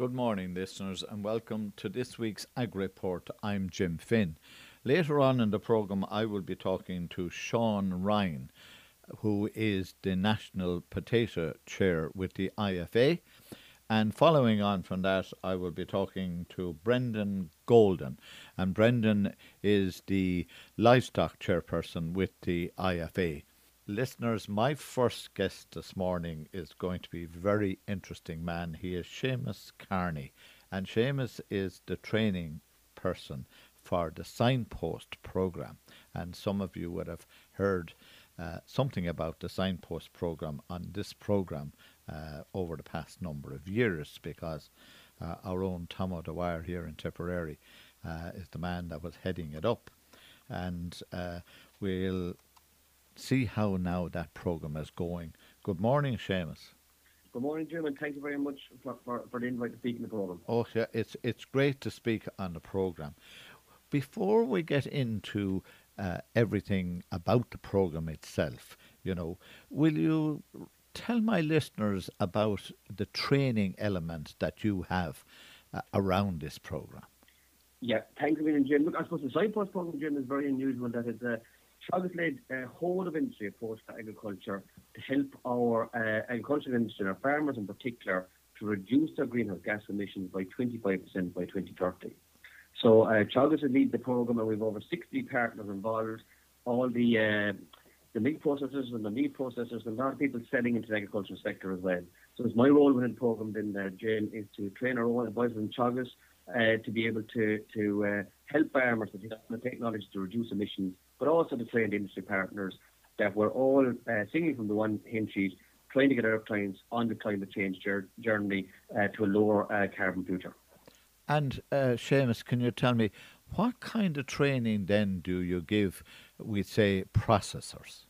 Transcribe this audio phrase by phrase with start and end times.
[0.00, 3.28] Good morning, listeners, and welcome to this week's Ag Report.
[3.42, 4.38] I'm Jim Finn.
[4.82, 8.50] Later on in the programme, I will be talking to Sean Ryan,
[9.18, 13.20] who is the National Potato Chair with the IFA.
[13.90, 18.16] And following on from that, I will be talking to Brendan Golding.
[18.56, 20.46] And Brendan is the
[20.78, 23.42] Livestock Chairperson with the IFA.
[23.90, 28.78] Listeners, my first guest this morning is going to be a very interesting man.
[28.80, 30.32] He is Seamus Kearney,
[30.70, 32.60] and Seamus is the training
[32.94, 33.46] person
[33.82, 35.78] for the Signpost program.
[36.14, 37.94] And some of you would have heard
[38.38, 41.72] uh, something about the Signpost program on this program
[42.08, 44.70] uh, over the past number of years because
[45.20, 47.58] uh, our own Tom O'Dwyer here in Tipperary
[48.06, 49.90] uh, is the man that was heading it up.
[50.48, 51.40] And uh,
[51.80, 52.36] we'll
[53.20, 55.34] see how now that program is going.
[55.62, 56.74] Good morning, Seamus.
[57.32, 59.96] Good morning, Jim, and thank you very much for, for, for the invite to speak
[59.96, 60.40] in the program.
[60.48, 63.14] Oh, yeah, it's it's great to speak on the program.
[63.90, 65.62] Before we get into
[65.96, 70.42] uh, everything about the program itself, you know, will you
[70.92, 75.24] tell my listeners about the training element that you have
[75.72, 77.04] uh, around this program?
[77.80, 78.84] Yeah, thank you, Jim.
[78.84, 81.40] Look, I suppose the Signpost program, Jim, is very unusual in that it's a
[81.88, 84.62] Teagasc led a whole of industry approach to agriculture
[84.94, 88.28] to help our uh, agricultural industry, our farmers in particular,
[88.58, 92.14] to reduce their greenhouse gas emissions by 25% by 2030.
[92.82, 96.22] So uh, Teagasc lead the program and we've over 60 partners involved,
[96.64, 97.52] all the uh,
[98.12, 100.96] the meat processors and the meat processors and a lot of people selling into the
[100.96, 102.00] agricultural sector as well.
[102.36, 105.28] So it's my role within the program then, uh, Jane, is to train our own
[105.28, 106.08] advisors in Teagasc
[106.48, 110.94] uh, to be able to, to uh, help farmers with the technology to reduce emissions
[111.20, 112.74] but also the trained industry partners
[113.18, 115.56] that we're all uh, singing from the one hymn sheet,
[115.92, 117.76] trying to get our clients on the climate change
[118.18, 118.66] journey
[118.98, 120.54] uh, to a lower uh, carbon future.
[121.28, 123.12] And uh, Seamus, can you tell me
[123.54, 126.02] what kind of training then do you give,
[126.38, 128.06] we say, processors?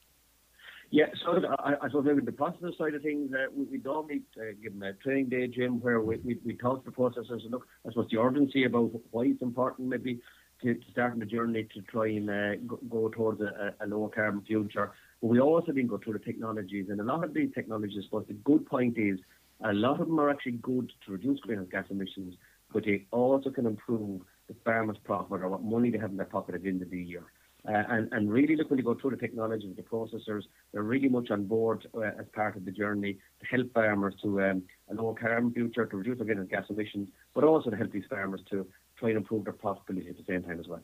[0.92, 4.22] Yeah, so I, I suppose maybe the processor side of things, uh, we, we normally
[4.36, 7.52] uh, give them a training day, Jim, where we, we, we talk to processors and
[7.52, 10.20] look, I suppose the urgency about why it's important, maybe
[10.62, 12.56] to, to start the journey to try and uh,
[12.88, 14.92] go, towards a, a, lower carbon future.
[15.20, 18.04] But we also been go through the technologies, and a lot of these technologies.
[18.10, 19.18] But the good point is,
[19.64, 22.34] a lot of them are actually good to reduce greenhouse gas emissions,
[22.72, 26.26] but they also can improve the farmer's profit or what money they have in their
[26.26, 27.24] pocket at the end of the year.
[27.68, 30.82] Uh, and, and really, look, when you go through the technology with the processors, they're
[30.82, 34.62] really much on board uh, as part of the journey to help farmers to um,
[34.90, 38.04] a lower carbon future, to reduce their greenhouse gas emissions, but also to help these
[38.08, 38.66] farmers to
[39.00, 40.82] try and improve their profitability at the same time as well.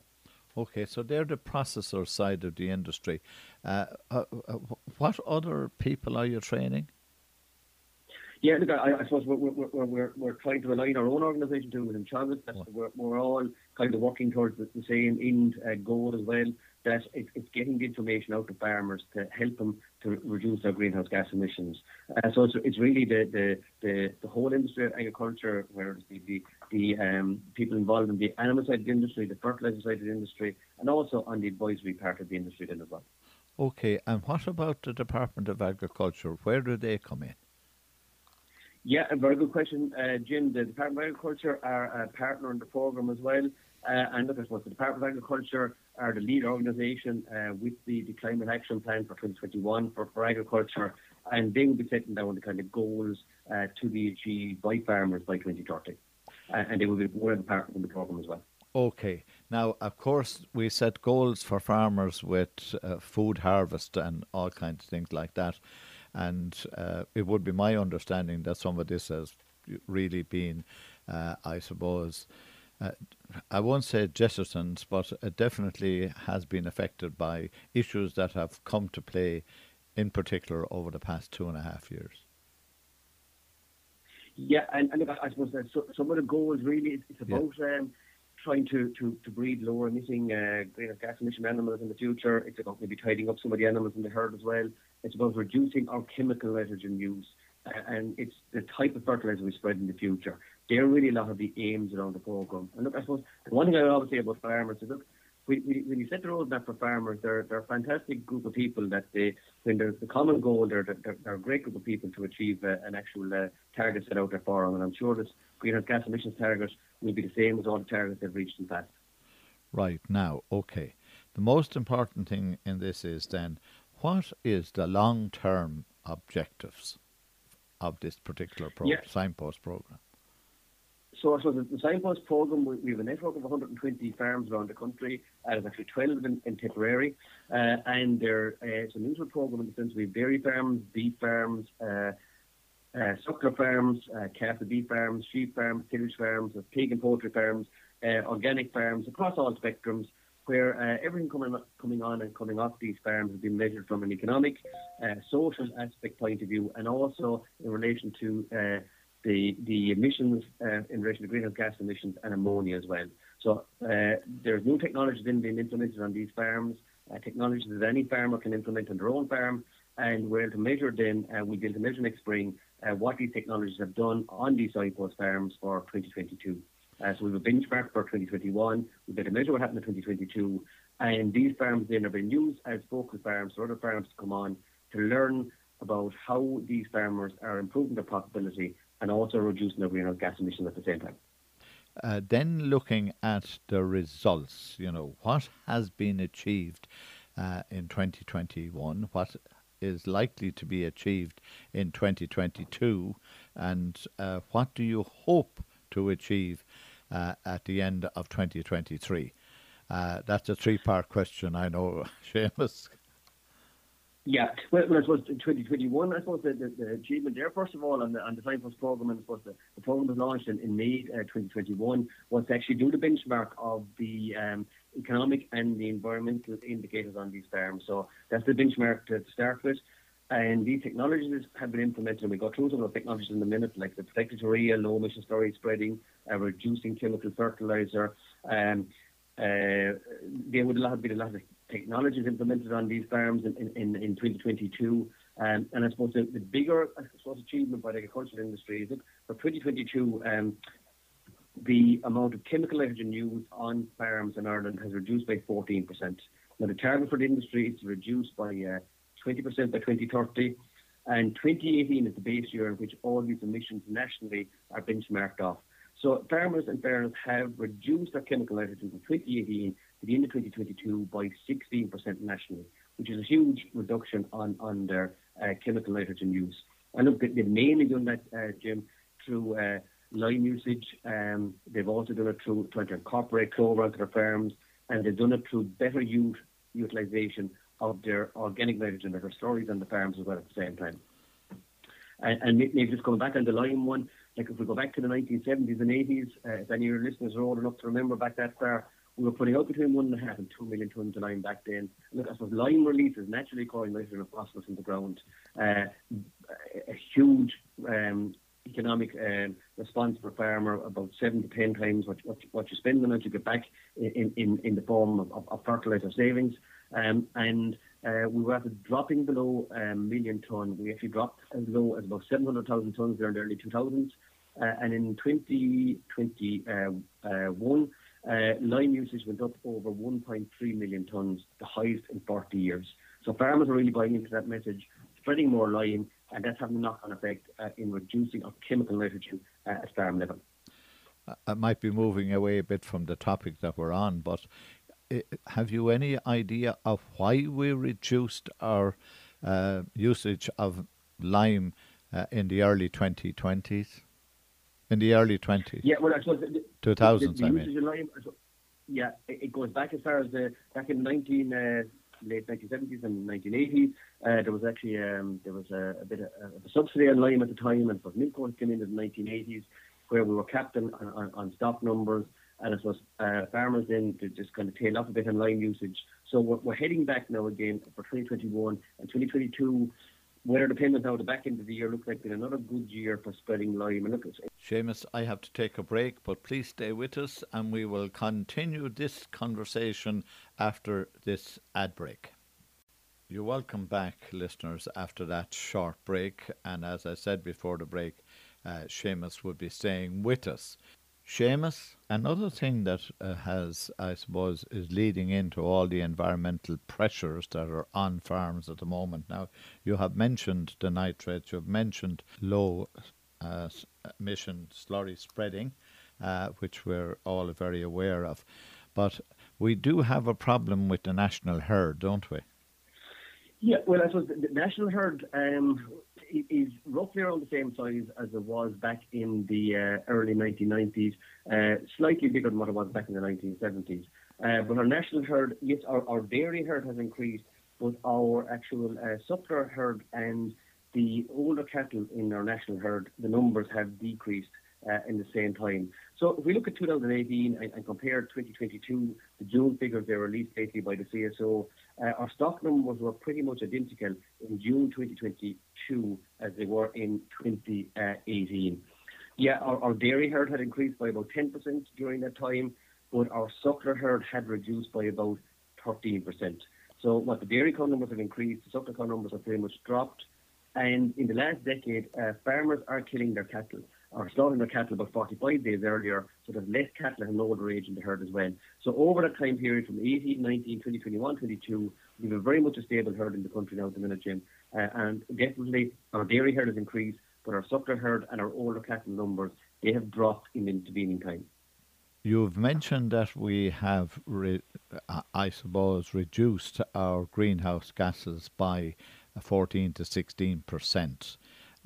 [0.57, 3.21] Okay, so they're the processor side of the industry.
[3.63, 4.53] Uh, uh, uh,
[4.97, 6.87] what other people are you training?
[8.41, 11.71] Yeah, look, I, I suppose we're, we're, we're, we're, trying to align our own organisation
[11.71, 12.41] to within Teagasc.
[12.71, 16.45] We're, we're all kind of working towards the, same end uh, goal as well
[16.85, 20.71] that it, it's getting the information out to farmers to help them to reduce their
[20.71, 21.77] greenhouse gas emissions.
[22.15, 26.21] Uh, so it's, it's really the, the, the, the, whole industry of agriculture, where the,
[26.27, 29.93] the, the um, people involved in the animal side of the industry, the fertilizer side
[29.93, 33.03] of the industry, and also on the advisory part of the industry then as well.
[33.59, 36.37] Okay, and what about the Department of Agriculture?
[36.43, 37.33] Where do they come in?
[38.83, 40.53] Yeah, a very good question, uh, Jim.
[40.53, 43.49] The Department of Agriculture are a partner in the programme as well.
[43.87, 47.73] Uh, and look, I suppose the Department of Agriculture are the lead organisation uh, with
[47.85, 50.93] the, the Climate Action Plan for 2021 for, for agriculture,
[51.31, 53.17] and they will be setting down the kind of goals
[53.53, 55.97] uh, to be achieved by farmers by 2030.
[56.49, 58.43] And they will be more the in the programme as well.
[58.75, 59.23] Okay.
[59.49, 64.85] Now, of course, we set goals for farmers with uh, food harvest and all kinds
[64.85, 65.59] of things like that.
[66.13, 69.33] And uh, it would be my understanding that some of this has
[69.87, 70.63] really been,
[71.07, 72.27] uh, I suppose,
[72.79, 72.91] uh,
[73.49, 78.89] I won't say jettisoned, but it definitely has been affected by issues that have come
[78.89, 79.43] to play,
[79.95, 82.26] in particular over the past two and a half years.
[84.37, 87.49] Yeah, and, and look, I suppose that so, some of the goals really it's about
[87.59, 87.79] yeah.
[87.79, 87.91] um,
[88.43, 92.39] trying to, to, to breed lower emitting uh, greenhouse gas emission animals in the future.
[92.39, 94.69] It's about maybe tidying up some of the animals in the herd as well.
[95.03, 97.25] It's about reducing our chemical nitrogen use,
[97.65, 100.39] uh, and it's the type of fertilizer we spread in the future
[100.69, 102.69] they're really a lot of the aims around the programme.
[102.75, 105.05] And look, I suppose the one thing I always say about farmers is look,
[105.47, 108.53] we, we, when you set the roadmap for farmers, they're, they're a fantastic group of
[108.53, 111.85] people that they, when there's the common goal, they're, they're, they're a great group of
[111.85, 114.75] people to achieve uh, an actual uh, target set out there for them.
[114.75, 115.29] And I'm sure this
[115.59, 116.69] greenhouse gas emissions target
[117.01, 118.89] will be the same as all the targets they've reached in the past.
[119.71, 120.95] Right, now, okay.
[121.33, 123.59] The most important thing in this is then,
[123.99, 126.97] what is the long term objectives
[127.79, 128.97] of this particular pro- yeah.
[129.05, 129.99] signpost program?
[131.21, 134.69] So, so the, the signpost program, we, we, have a network of 120 farms around
[134.69, 135.23] the country.
[135.45, 137.15] Uh, there's actually 12 in, in Tipperary,
[137.51, 140.81] uh, and there uh, it's a neutral program in the sense we have dairy farms,
[140.93, 142.11] beef farms, uh,
[142.95, 147.29] uh, suckler farms, uh, calf and beef farms, sheep farms, tillage farms, pig and poultry
[147.29, 147.67] farms,
[148.03, 150.07] uh, organic farms across all spectrums,
[150.45, 154.03] where uh, everything coming coming on and coming off these farms has been measured from
[154.03, 154.55] an economic,
[155.03, 158.81] uh, social aspect point of view, and also in relation to
[159.27, 163.05] the the emissions uh, in relation to greenhouse gas emissions and ammonia as well.
[163.43, 166.77] So uh, there's new technologies being implemented on these farms,
[167.13, 169.65] uh, technologies that any farmer can implement on their own farm,
[169.97, 172.53] and we're able to measure then, uh, we built a measure next spring,
[172.83, 176.57] uh, what these technologies have done on these signpost farms for 2022.
[177.03, 180.63] Uh, so we have a benchmark for 2021, we better measure what happened in 2022,
[180.99, 184.31] and these farms then are being used as focal farms for other farms to come
[184.31, 184.55] on
[184.91, 185.51] to learn
[185.81, 190.67] about how these farmers are improving their profitability and also reducing their greenhouse gas emissions
[190.67, 191.15] at the same time.
[192.03, 196.87] Uh, then looking at the results, you know, what has been achieved
[197.37, 199.35] uh, in 2021, what
[199.81, 201.41] is likely to be achieved
[201.73, 203.15] in 2022,
[203.55, 206.63] and uh, what do you hope to achieve
[207.11, 209.33] uh, at the end of 2023?
[209.89, 212.89] Uh, that's a three part question, I know, Seamus.
[214.29, 217.81] Yeah, well, well, I suppose 2021, I suppose the, the, the, achievement there, first of
[217.81, 220.59] all, on the, on the program, and I suppose the, the program was launched in,
[220.59, 224.65] in May uh, 2021, was to actually do the benchmark of the um,
[224.99, 227.83] economic and the environmental indicators on these farms.
[227.87, 229.77] So that's the benchmark to, to start with.
[230.29, 233.41] And these technologies have been implemented, and we go through some of the technologies in
[233.41, 238.13] a minute, like the protected urea, low emission storage spreading, uh, reducing chemical fertilizer.
[238.43, 238.87] Um,
[239.37, 239.95] uh,
[240.49, 244.15] there would have been a lot of technologies implemented on these farms in, in, in
[244.15, 245.09] 2022.
[245.39, 248.89] Um, and I suppose the, the bigger I suppose, achievement by the agricultural industry is
[248.89, 250.53] that for 2022, um,
[251.63, 255.87] the amount of chemical nitrogen used on farms in Ireland has reduced by 14%.
[256.59, 258.79] Now, the target for the industry is to reduce by uh,
[259.25, 260.55] 20% by 2030.
[261.07, 265.57] And 2018 is the base year in which all these emissions nationally are benchmarked off.
[266.01, 270.31] So farmers and farmers have reduced their chemical nitrogen from 2018 to the end of
[270.31, 272.65] 2022 by 16% nationally,
[272.97, 276.55] which is a huge reduction on, on their uh, chemical nitrogen use.
[276.97, 278.83] I look, they've mainly done that, uh, Jim,
[279.25, 279.79] through uh,
[280.11, 280.85] lime usage.
[281.05, 284.53] Um, they've also done it through trying to incorporate clover onto their farms,
[284.89, 286.37] and they've done it through better use
[286.73, 290.61] utilization of their organic nitrogen that are stored on the farms as well at the
[290.61, 290.99] same time.
[292.19, 294.95] And, and maybe just going back on the lime one, like if we go back
[294.95, 297.87] to the 1970s and 80s, uh, if any of your listeners are old enough to
[297.87, 300.65] remember back that far, we were putting out between one and a half and two
[300.65, 301.89] million tons of lime back then.
[302.13, 305.19] Look, I suppose lime releases naturally occurring nitrogen and phosphorus in the ground.
[305.59, 305.85] Uh,
[306.87, 307.51] a huge
[307.87, 308.35] um,
[308.67, 312.77] economic um, response for a farmer, about seven to ten times what, what, what you
[312.77, 313.63] spend on it, you get back
[313.95, 316.53] in, in, in the form of, of, of fertilizer savings.
[316.93, 317.75] Um, and
[318.05, 320.77] uh, we were dropping below a um, million ton.
[320.77, 324.11] We actually dropped as low as about 700,000 tons in the early 2000s.
[324.59, 327.51] Uh, and in 2021, uh, uh,
[328.61, 332.85] lime usage went up over 1.3 million tons, the highest in 40 years.
[333.23, 334.87] So farmers are really buying into that message,
[335.21, 339.39] spreading more lime, and that's having a knock-on effect uh, in reducing our chemical nitrogen
[339.65, 340.37] uh, at farm level.
[341.45, 344.45] I might be moving away a bit from the topic that we're on, but
[345.47, 348.95] have you any idea of why we reduced our
[349.43, 350.85] uh, usage of
[351.19, 351.73] lime
[352.13, 354.01] uh, in the early 2020s?
[354.89, 355.81] In the early 20s?
[355.83, 357.83] Yeah, well, I suppose the, 2000s, the, the I mean.
[357.83, 358.09] Lime,
[358.87, 361.83] yeah, it, it, goes back as far as the back in 19 uh,
[362.25, 363.91] late 1970s and 1980s.
[364.25, 367.19] Uh, there was actually um, there was a, a bit of, of, a subsidy on
[367.19, 369.63] lime at the time, and but milk quota came in in the 1980s,
[370.07, 372.25] where we were capped on, on, on stock numbers
[372.59, 375.37] and it was uh, farmers then to just kind of tail off a bit on
[375.37, 375.97] lime usage.
[376.31, 379.91] So we're, we're heading back now again for 2021 and 2022.
[380.47, 383.17] Weather dependent now, the back end of the year looks like been another good year
[383.17, 384.05] for spreading lime.
[384.05, 384.25] And look,
[384.65, 388.07] Seamus, I have to take a break, but please stay with us and we will
[388.07, 390.23] continue this conversation
[390.57, 392.31] after this ad break.
[393.27, 396.43] You're welcome back, listeners, after that short break.
[396.63, 398.19] And as I said before the break,
[398.63, 400.77] uh, Seamus will be staying with us.
[401.27, 407.47] Seamus, another thing that uh, has, I suppose, is leading into all the environmental pressures
[407.51, 409.25] that are on farms at the moment.
[409.29, 409.49] Now,
[409.83, 412.87] you have mentioned the nitrates, you've mentioned low
[413.41, 413.67] uh,
[414.21, 415.73] emission slurry spreading,
[416.21, 418.45] uh, which we're all very aware of.
[418.93, 419.19] But
[419.59, 422.39] we do have a problem with the national herd, don't we?
[423.59, 425.85] Yeah, well, I suppose the national herd um,
[426.29, 430.33] it is roughly around the same size as it was back in the uh, early
[430.33, 431.13] 1990s,
[431.51, 434.05] uh, slightly bigger than what it was back in the 1970s.
[434.43, 437.43] Uh, but our national herd, yes, our, our dairy herd has increased,
[437.79, 440.53] but our actual uh, suckler herd and
[440.93, 444.49] the older cattle in our national herd, the numbers have decreased
[444.89, 445.89] uh, in the same time.
[446.19, 450.51] So if we look at 2018 and, and, compare 2022, the June figures they released
[450.55, 451.65] lately by the CSO,
[451.99, 454.13] our stock numbers were pretty much identical
[454.47, 458.81] in June 2022 as they were in 2018.
[459.37, 461.51] Yeah, our, our dairy herd had increased by about 10%
[461.95, 462.73] during that time,
[463.11, 465.37] but our suckler herd had reduced by about
[465.85, 466.23] 13%.
[467.01, 469.73] So what the dairy cow numbers have increased, the suckler cow numbers have pretty much
[469.85, 470.23] dropped.
[470.75, 474.93] And in the last decade, uh, farmers are killing their cattle or slaughtering their cattle
[474.93, 478.29] about 45 days earlier, so there's less cattle and lower age in the herd as
[478.29, 478.51] well.
[478.83, 482.61] So over that time period from 18, 19, 20, 21, 22, we have a very
[482.61, 484.41] much a stable herd in the country now at the minute, Jim.
[484.73, 488.79] Uh, and definitely our dairy herd has increased, but our suckler herd and our older
[488.79, 489.51] cattle numbers,
[489.83, 491.43] they have dropped in the intervening time.
[492.23, 494.61] You've mentioned that we have, re-
[495.33, 498.95] I suppose, reduced our greenhouse gases by
[499.39, 501.37] 14 to 16 percent.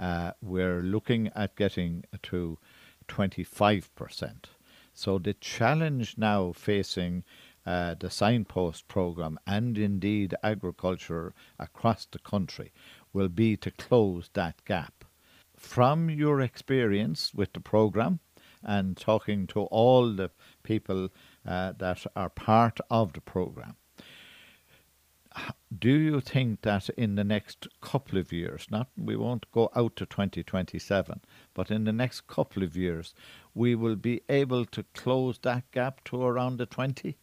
[0.02, 2.58] Uh, we're looking at getting to
[3.08, 4.34] 25%.
[4.94, 7.24] So the challenge now facing
[7.66, 12.72] uh, the signpost program and indeed agriculture across the country
[13.14, 15.06] will be to close that gap.
[15.56, 18.20] From your experience with the program
[18.64, 20.32] and talking to all the
[20.64, 21.10] people
[21.48, 23.76] uh, that are part of the program,
[25.78, 29.96] do you think that in the next couple of years, not we won't go out
[29.98, 31.22] to 2027,
[31.54, 33.14] but in the next couple of years,
[33.54, 37.16] we will be able to close that gap to around the 20%?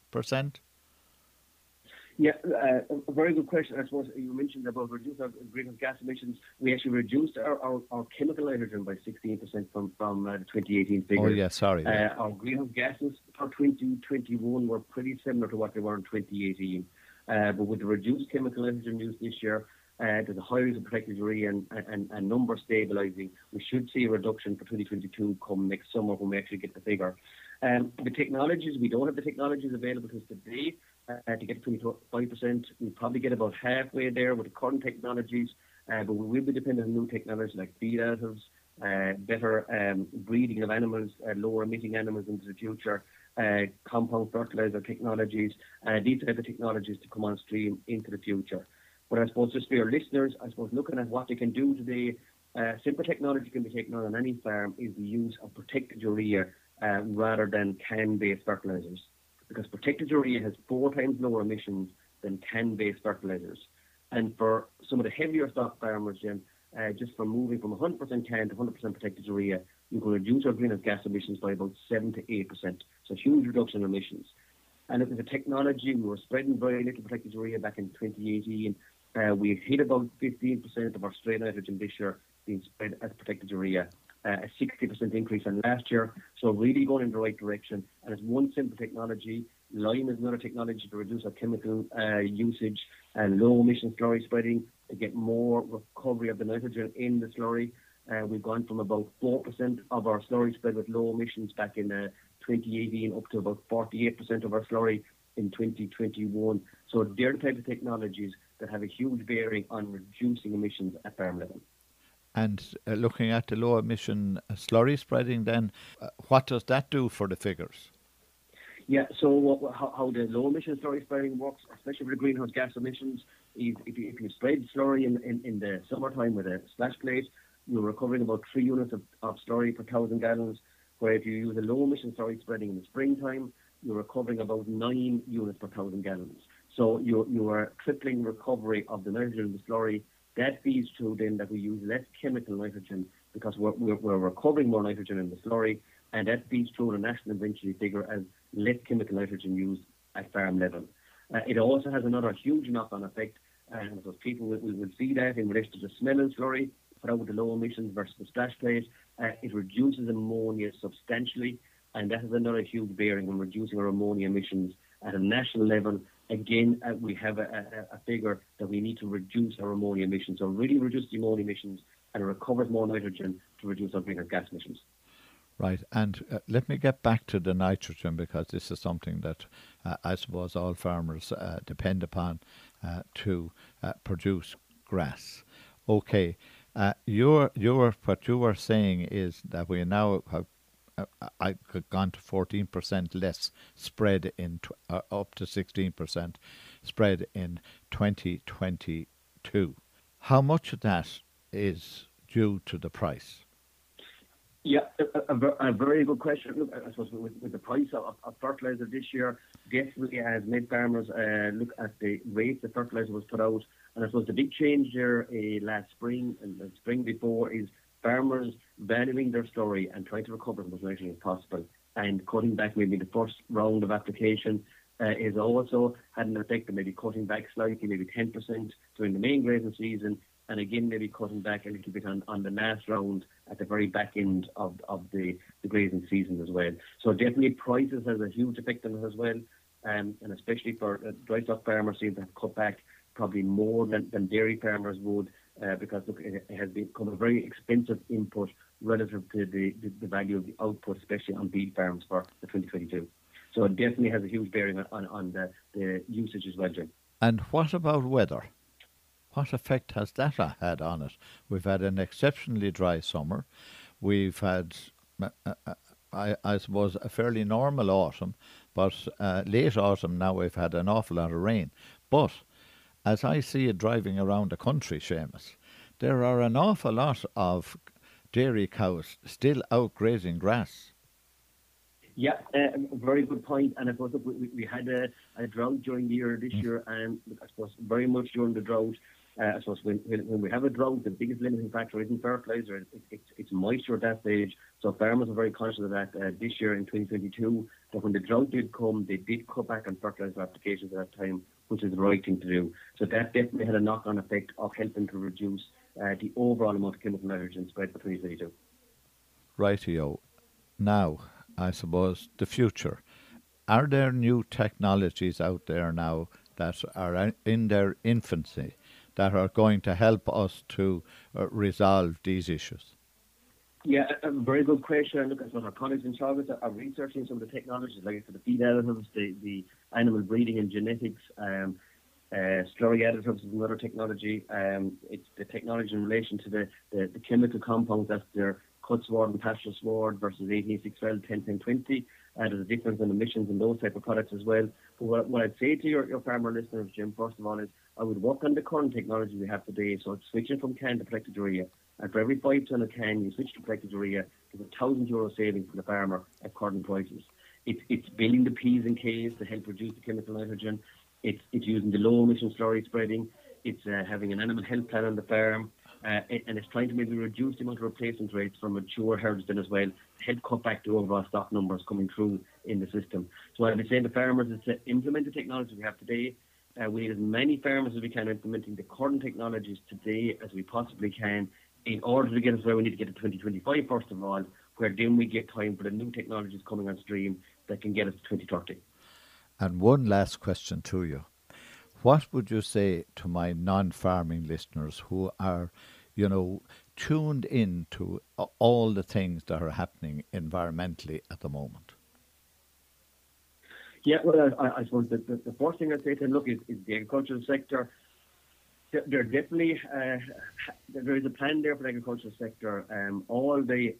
[2.21, 3.77] Yeah, uh, a very good question.
[3.79, 6.37] I suppose you mentioned about reducing our greenhouse gas emissions.
[6.59, 11.03] We actually reduced our, our, our chemical nitrogen by 16% from, from uh, the 2018
[11.03, 11.21] figures.
[11.21, 11.87] Oh, yeah, sorry.
[11.87, 16.85] Uh, our greenhouse gases for 2021 were pretty similar to what they were in 2018.
[17.29, 19.67] Uh, but with the reduced chemical nitrogen use this year,
[20.01, 23.31] uh, there's a high use of protected urea and, number stabilising.
[23.53, 26.81] We should see a reduction for 2022 come next summer when we actually get the
[26.81, 27.17] figure.
[27.63, 30.77] Um, the technologies, we don't have the technologies available to us today
[31.09, 32.65] uh, to get 25%.
[32.79, 35.49] We'll probably get about halfway there with the current technologies,
[35.93, 38.41] uh, but we will be dependent on new technologies like feed additives,
[38.81, 43.01] uh, better um, breeding of animals, uh, lower emitting animals into the future, uh,
[43.89, 45.53] compound fertilizer technologies,
[45.87, 48.67] uh, these type of technologies to come on stream into the future.
[49.11, 51.75] But I suppose just for your listeners, I suppose looking at what they can do
[51.75, 52.17] today,
[52.59, 56.47] uh, simple technology can be taken on any farm is the use of protected urea
[56.83, 59.01] uh, rather than CAN-based fertilizers.
[59.49, 61.91] Because protected urea has four times lower emissions
[62.23, 63.59] than CAN-based fertilizers.
[64.11, 66.43] And for some of the heavier stock farmers, Jim,
[66.79, 70.53] uh, just from moving from 100% CAN to 100% protected urea, you can reduce our
[70.53, 72.47] greenhouse gas emissions by about 7 to 8%.
[73.09, 74.27] So huge reduction in emissions.
[74.89, 78.75] And if it's a technology, we were spreading very little protected urea back in 2018.
[79.17, 83.51] Uh, we hit about 15% of our straight nitrogen this year being spread as protected
[83.51, 83.89] urea,
[84.25, 86.15] uh, a 60% increase on last year.
[86.41, 87.85] So really going in the right direction.
[88.05, 89.45] And it's one simple technology.
[89.75, 92.79] Lime is another technology to reduce our chemical uh, usage
[93.15, 97.73] and low emission slurry spreading to get more recovery of the nitrogen in the slurry.
[98.11, 101.93] Uh, we've gone from about 4% of our slurry spread with low emissions back in
[101.93, 102.09] uh,
[102.49, 105.03] 2018 up to about 48% of our slurry
[105.37, 106.61] in 2021.
[106.91, 111.17] So they're the type of technologies that have a huge bearing on reducing emissions at
[111.17, 111.61] farm level.
[112.35, 116.91] And uh, looking at the low emission uh, slurry spreading, then uh, what does that
[116.91, 117.91] do for the figures?
[118.87, 122.51] Yeah, so what, how, how, the low emission slurry spreading works, especially for the greenhouse
[122.55, 123.21] gas emissions,
[123.55, 126.95] is if you, if you spread slurry in, in, in the summertime with a splash
[127.01, 127.27] plate,
[127.67, 130.59] you're recovering about three units of, of slurry per thousand gallons.
[130.99, 133.53] Where if you use a low emission slurry spreading in the springtime,
[133.83, 136.41] you're recovering about nine units per thousand gallons.
[136.77, 140.03] So you you are tripling recovery of the nitrogen in the slurry.
[140.37, 144.69] That feeds through then that we use less chemical nitrogen because we're, we're, we're recovering
[144.69, 145.79] more nitrogen in the slurry,
[146.13, 148.21] and that feeds through the national inventory figure as
[148.55, 149.83] less chemical nitrogen used
[150.15, 150.85] at farm level.
[151.35, 153.37] Uh, it also has another huge knock-on effect,
[153.71, 157.11] and so people will, will see that in relation to the smell in slurry put
[157.11, 158.89] out the low emissions versus the splash plate.
[159.23, 161.59] Uh, it reduces ammonia substantially,
[161.95, 164.75] and that has another huge bearing on reducing our ammonia emissions
[165.07, 166.01] at a national level.
[166.31, 170.05] Again, uh, we have a, a, a, figure that we need to reduce our ammonia
[170.05, 170.41] emissions.
[170.41, 171.81] So really reduce the ammonia emissions
[172.15, 174.79] and recover more nitrogen to reduce our greenhouse gas emissions.
[175.59, 179.47] Right, and uh, let me get back to the nitrogen because this is something that
[179.85, 182.39] uh, I suppose all farmers uh, depend upon
[182.85, 183.51] uh, to
[184.05, 185.43] produce grass.
[185.89, 186.37] Okay,
[186.79, 190.47] Uh, your your what you were saying is that we now have
[190.97, 191.07] uh,
[191.41, 191.57] I
[191.91, 196.39] gone to fourteen percent less spread in uh, up to sixteen percent
[196.85, 197.59] spread in
[197.91, 199.09] twenty twenty
[199.43, 199.75] two.
[200.21, 201.19] How much of that
[201.53, 203.41] is due to the price?
[204.63, 206.55] Yeah, a, a, a, very good question.
[206.57, 209.39] Look, I suppose with, with the price of, of, fertilizer this year,
[209.73, 213.65] definitely has made farmers uh, look at the rate the fertilizer was put out.
[213.99, 217.67] And I suppose the big change there uh, last spring and the spring before is
[218.01, 221.65] farmers valuing their slurry and trying to recover as much as possible.
[221.97, 224.63] And cutting back maybe the first round of application
[225.01, 229.19] uh, is also had an effect of maybe cutting back slightly, maybe 10% during the
[229.19, 230.17] main grazing season.
[230.49, 233.65] And again maybe cutting back a little bit on, on the last round at the
[233.65, 236.71] very back end of, of the, the grazing season as well.
[237.03, 239.41] So definitely prices has a huge effect on it as well,
[239.83, 242.79] um, and especially for uh, dry stock farmers seem to have cut back
[243.19, 245.29] probably more than, than dairy farmers would
[245.61, 248.49] uh, because look, it has become a very expensive input
[248.81, 252.47] relative to the, the, the, value of the output, especially on beef farms for the
[252.47, 253.09] 2022.
[253.53, 256.91] So it definitely has a huge bearing on, on the, the usage as well, Jim.
[257.21, 258.45] And what about weather?
[259.33, 261.13] What effect has that had on it?
[261.49, 263.45] We've had an exceptionally dry summer.
[264.01, 264.77] We've had,
[265.21, 265.75] uh, uh,
[266.13, 268.37] I, I, suppose, a fairly normal autumn,
[268.75, 271.73] but uh, late autumn now we've had an awful lot of rain.
[272.11, 272.31] But
[273.13, 275.57] as I see it driving around the country, Seamus,
[275.99, 277.79] there are an awful lot of
[278.33, 280.93] dairy cows still out grazing grass.
[282.15, 283.73] Yeah, uh, very good point.
[283.79, 285.09] And I suppose we, we had a,
[285.43, 286.63] a, drought during the year this mm.
[286.63, 288.97] year, and I suppose very much during the drought,
[289.41, 292.77] uh, I suppose when, when, we have a drought, the biggest limiting factor isn't fertilizer,
[292.77, 294.53] it, it, it's moisture at that stage.
[294.81, 297.67] So farmers are very conscious of that uh, this year in 2022.
[297.93, 301.17] But when the drought did come, they did cut back on fertilizer applications at that
[301.17, 302.73] time, which is the right thing to do.
[302.99, 305.63] So that definitely had a knock-on effect of helping to reduce
[306.01, 308.53] uh, the overall amount of chemical nitrogen spread between for 2022.
[309.59, 310.19] Rightio.
[310.79, 311.19] Now,
[311.57, 313.03] I suppose the future.
[313.67, 318.77] Are there new technologies out there now that are in their infancy
[319.17, 321.03] that are going to help us to
[321.37, 322.95] uh, resolve these issues?
[323.85, 325.29] Yeah, a very good question.
[325.29, 328.39] Look, suppose our colleagues in Teagasc are researching some of the technologies, like for the
[328.41, 329.65] feed additives, the, the
[329.97, 331.21] animal breeding and genetics.
[331.37, 331.77] Um,
[332.31, 334.45] uh, slurry additives is another technology.
[334.51, 339.01] Um, it's the technology in relation to the, the, the chemical compounds that's their cut
[339.07, 342.07] sward and pasture sward versus 18612, 101020.
[342.39, 344.69] Uh, there's a difference in emissions in those type of products as well.
[344.99, 347.69] But what, what I'd say to your, your farmer listeners, Jim, first of all, is
[347.99, 349.99] I would work on the current technology we have today.
[350.05, 351.67] So it's switching from CAN to protected urea.
[352.01, 355.09] And for every five ton of CAN you switch to protected urea, there's a thousand
[355.09, 357.23] euro saving for the farmer at current prices.
[357.69, 360.79] It's, it's building the P's and K's to help reduce the chemical nitrogen.
[361.23, 363.29] It's, it's using the low emission slurry spreading.
[363.63, 365.71] It's uh, having an animal health plan on the farm.
[366.03, 369.45] Uh, and it's trying to maybe reduce the amount of replacement rates for mature herds
[369.47, 372.87] then as well to help cut back the overall stock numbers coming through in the
[372.87, 373.29] system.
[373.55, 376.37] So what I'd be saying to farmers is to implement the technology we have today.
[376.81, 380.51] Uh, we need as many farmers as we can implementing the current technologies today as
[380.55, 381.49] we possibly can
[381.85, 384.43] in order to get us where we need to get to 2025 first of all,
[384.77, 387.37] where then we get time for the new technologies coming on stream
[387.69, 388.81] that can get us to 2030.
[389.61, 391.25] And one last question to you.
[392.03, 395.73] What would you say to my non-farming listeners who are,
[396.15, 396.63] you know,
[396.97, 398.23] tuned in to
[398.59, 401.93] all the things that are happening environmentally at the moment?
[404.05, 406.49] Yeah, well, I, I suppose the, the, the, first thing I'd say to them, look,
[406.49, 407.91] is, is the agricultural sector.
[408.93, 410.17] There definitely uh,
[410.89, 412.87] there is a plan there for the agricultural sector.
[412.91, 413.95] Um, all the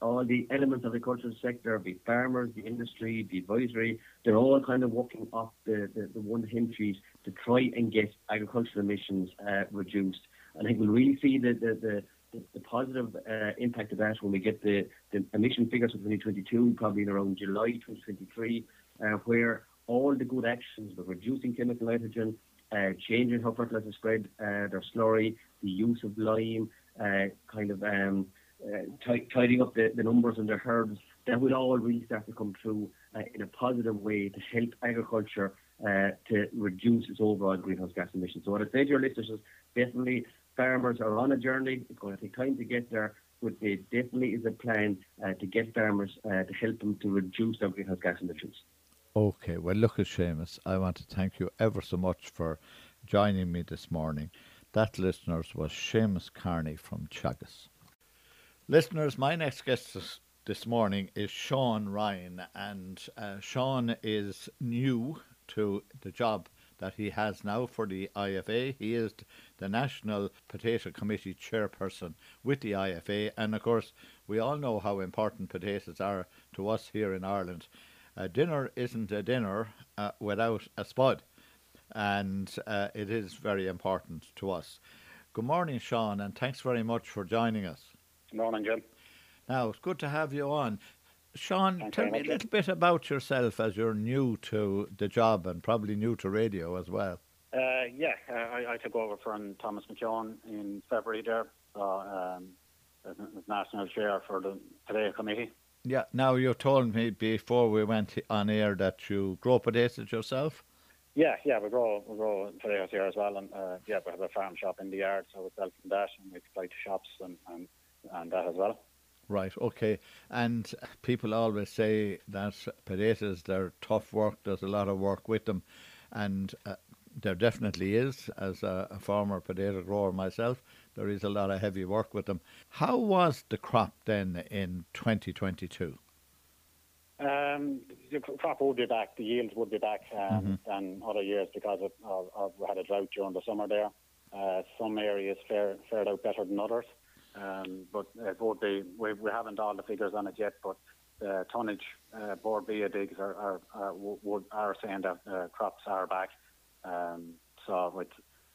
[0.00, 4.60] all the elements of the cultural sector, the farmers, the industry, the advisory, they're all
[4.64, 8.84] kind of working off the, the, the one hymn sheet to try and get agricultural
[8.84, 10.20] emissions uh, reduced.
[10.54, 14.16] And I think we'll really see the, the, the, the positive uh, impact of that
[14.20, 18.64] when we get the, the emission figures for 2022, probably in around July 2023,
[19.02, 22.34] uh, where all the good actions of reducing chemical nitrogen,
[22.72, 26.68] uh, changing how fertilizer spread uh, their slurry, the use of lime,
[27.00, 28.26] uh, kind of um,
[28.64, 32.32] uh, tidying up the, the numbers and the herds, that will all really start to
[32.32, 35.54] come through uh, in a positive way to help agriculture
[35.86, 38.44] uh, to reduce its overall greenhouse gas emissions.
[38.44, 39.40] So what I say to your listeners is
[39.76, 41.84] definitely farmers are on a journey.
[41.88, 45.34] It's going to take time to get there, but there definitely is a plan uh,
[45.34, 48.54] to get farmers uh, to help them to reduce their greenhouse gas emissions.
[49.14, 50.58] Okay, well, look at Seamus.
[50.66, 52.58] I want to thank you ever so much for
[53.06, 54.30] joining me this morning.
[54.72, 57.68] That, listeners, was Seamus Kearney from Teagasc.
[58.70, 59.96] Listeners, my next guest
[60.44, 67.08] this, morning is Sean Ryan, and uh, Sean is new to the job that he
[67.08, 68.76] has now for the IFA.
[68.78, 69.14] He is
[69.56, 72.12] the National Potato Committee chairperson
[72.44, 73.94] with the IFA, and of course,
[74.26, 77.68] we all know how important potatoes are to us here in Ireland.
[78.18, 81.22] A dinner isn't a dinner uh, without a spud,
[81.92, 84.78] and uh, it is very important to us.
[85.32, 87.82] Good morning, Sean, and thanks very much for joining us.
[88.32, 88.82] Morning, Jim.
[89.48, 90.78] Now, it's good to have you on.
[91.34, 95.46] Sean, Thanks tell me a little bit about yourself as you're new to the job
[95.46, 97.20] and probably new to radio as well.
[97.52, 102.48] Uh, yeah, uh, I, I took over from Thomas McKeown in February there, so, um,
[103.08, 105.50] as as national chair for the Potato Committee.
[105.84, 110.62] Yeah, now you told me before we went on air that you grow potatoes yourself.
[111.14, 114.20] Yeah, yeah, we grow we grow potatoes here as well, and uh, yeah, we have
[114.20, 116.72] a farm shop in the yard, so we sell from that, and we supply to
[116.84, 117.66] shops and, and
[118.12, 118.78] and that as well.
[119.28, 119.98] Right, okay.
[120.30, 122.54] And people always say that
[122.86, 125.62] potatoes, they're tough work, there's a lot of work with them.
[126.12, 126.76] And uh,
[127.20, 130.62] there definitely is, as a, a former potato grower myself,
[130.94, 132.40] there is a lot of heavy work with them.
[132.70, 135.98] How was the crop then in 2022?
[137.20, 137.80] Um,
[138.12, 141.80] the crop would be back, the yields would be back um, than other years because
[141.82, 143.90] of, of, of we had a drought during the summer there.
[144.32, 146.84] Uh, some areas fare, fared out better than others,
[147.40, 148.82] um, but it would be.
[148.98, 150.76] We, we haven't all the figures on it yet, but
[151.20, 151.82] the tonnage
[152.14, 156.30] uh, Bord Bia digs are are, are, would, are saying that uh, crops are back.
[156.84, 157.34] Um,
[157.66, 158.08] so with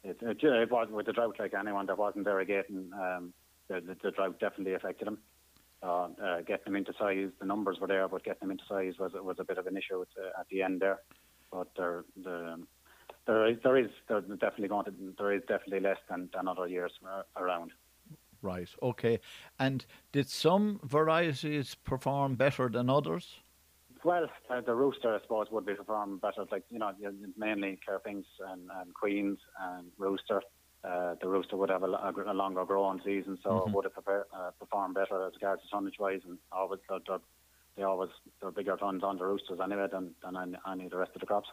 [0.03, 3.33] it, it, it was with the drought like anyone that wasn't irrigating, um,
[3.67, 5.19] the, the, the drought definitely affected them.
[5.81, 8.93] Uh, uh, getting them into size, the numbers were there, but getting them into size
[8.99, 10.99] was was a bit of an issue at, uh, at the end there.
[11.51, 12.63] But there, the,
[13.27, 16.67] there is there is there definitely going to there is definitely less than, than other
[16.67, 17.71] years uh, around.
[18.43, 19.19] Right, okay.
[19.57, 23.37] And did some varieties perform better than others?
[24.03, 26.45] Well, uh, the rooster, I suppose, would be performing better.
[26.51, 26.91] Like you know,
[27.37, 30.41] mainly Kerr's Pinks and, and Queens and rooster.
[30.83, 33.93] Uh, the rooster would have a, a a longer growing season, so it would have
[33.93, 37.19] prepare, uh, performed better as regards to tonnage wise, and always they're, they're,
[37.77, 38.09] they always
[38.41, 41.21] they're bigger tons on the roosters anyway than, than any, any of the rest of
[41.21, 41.47] the crops.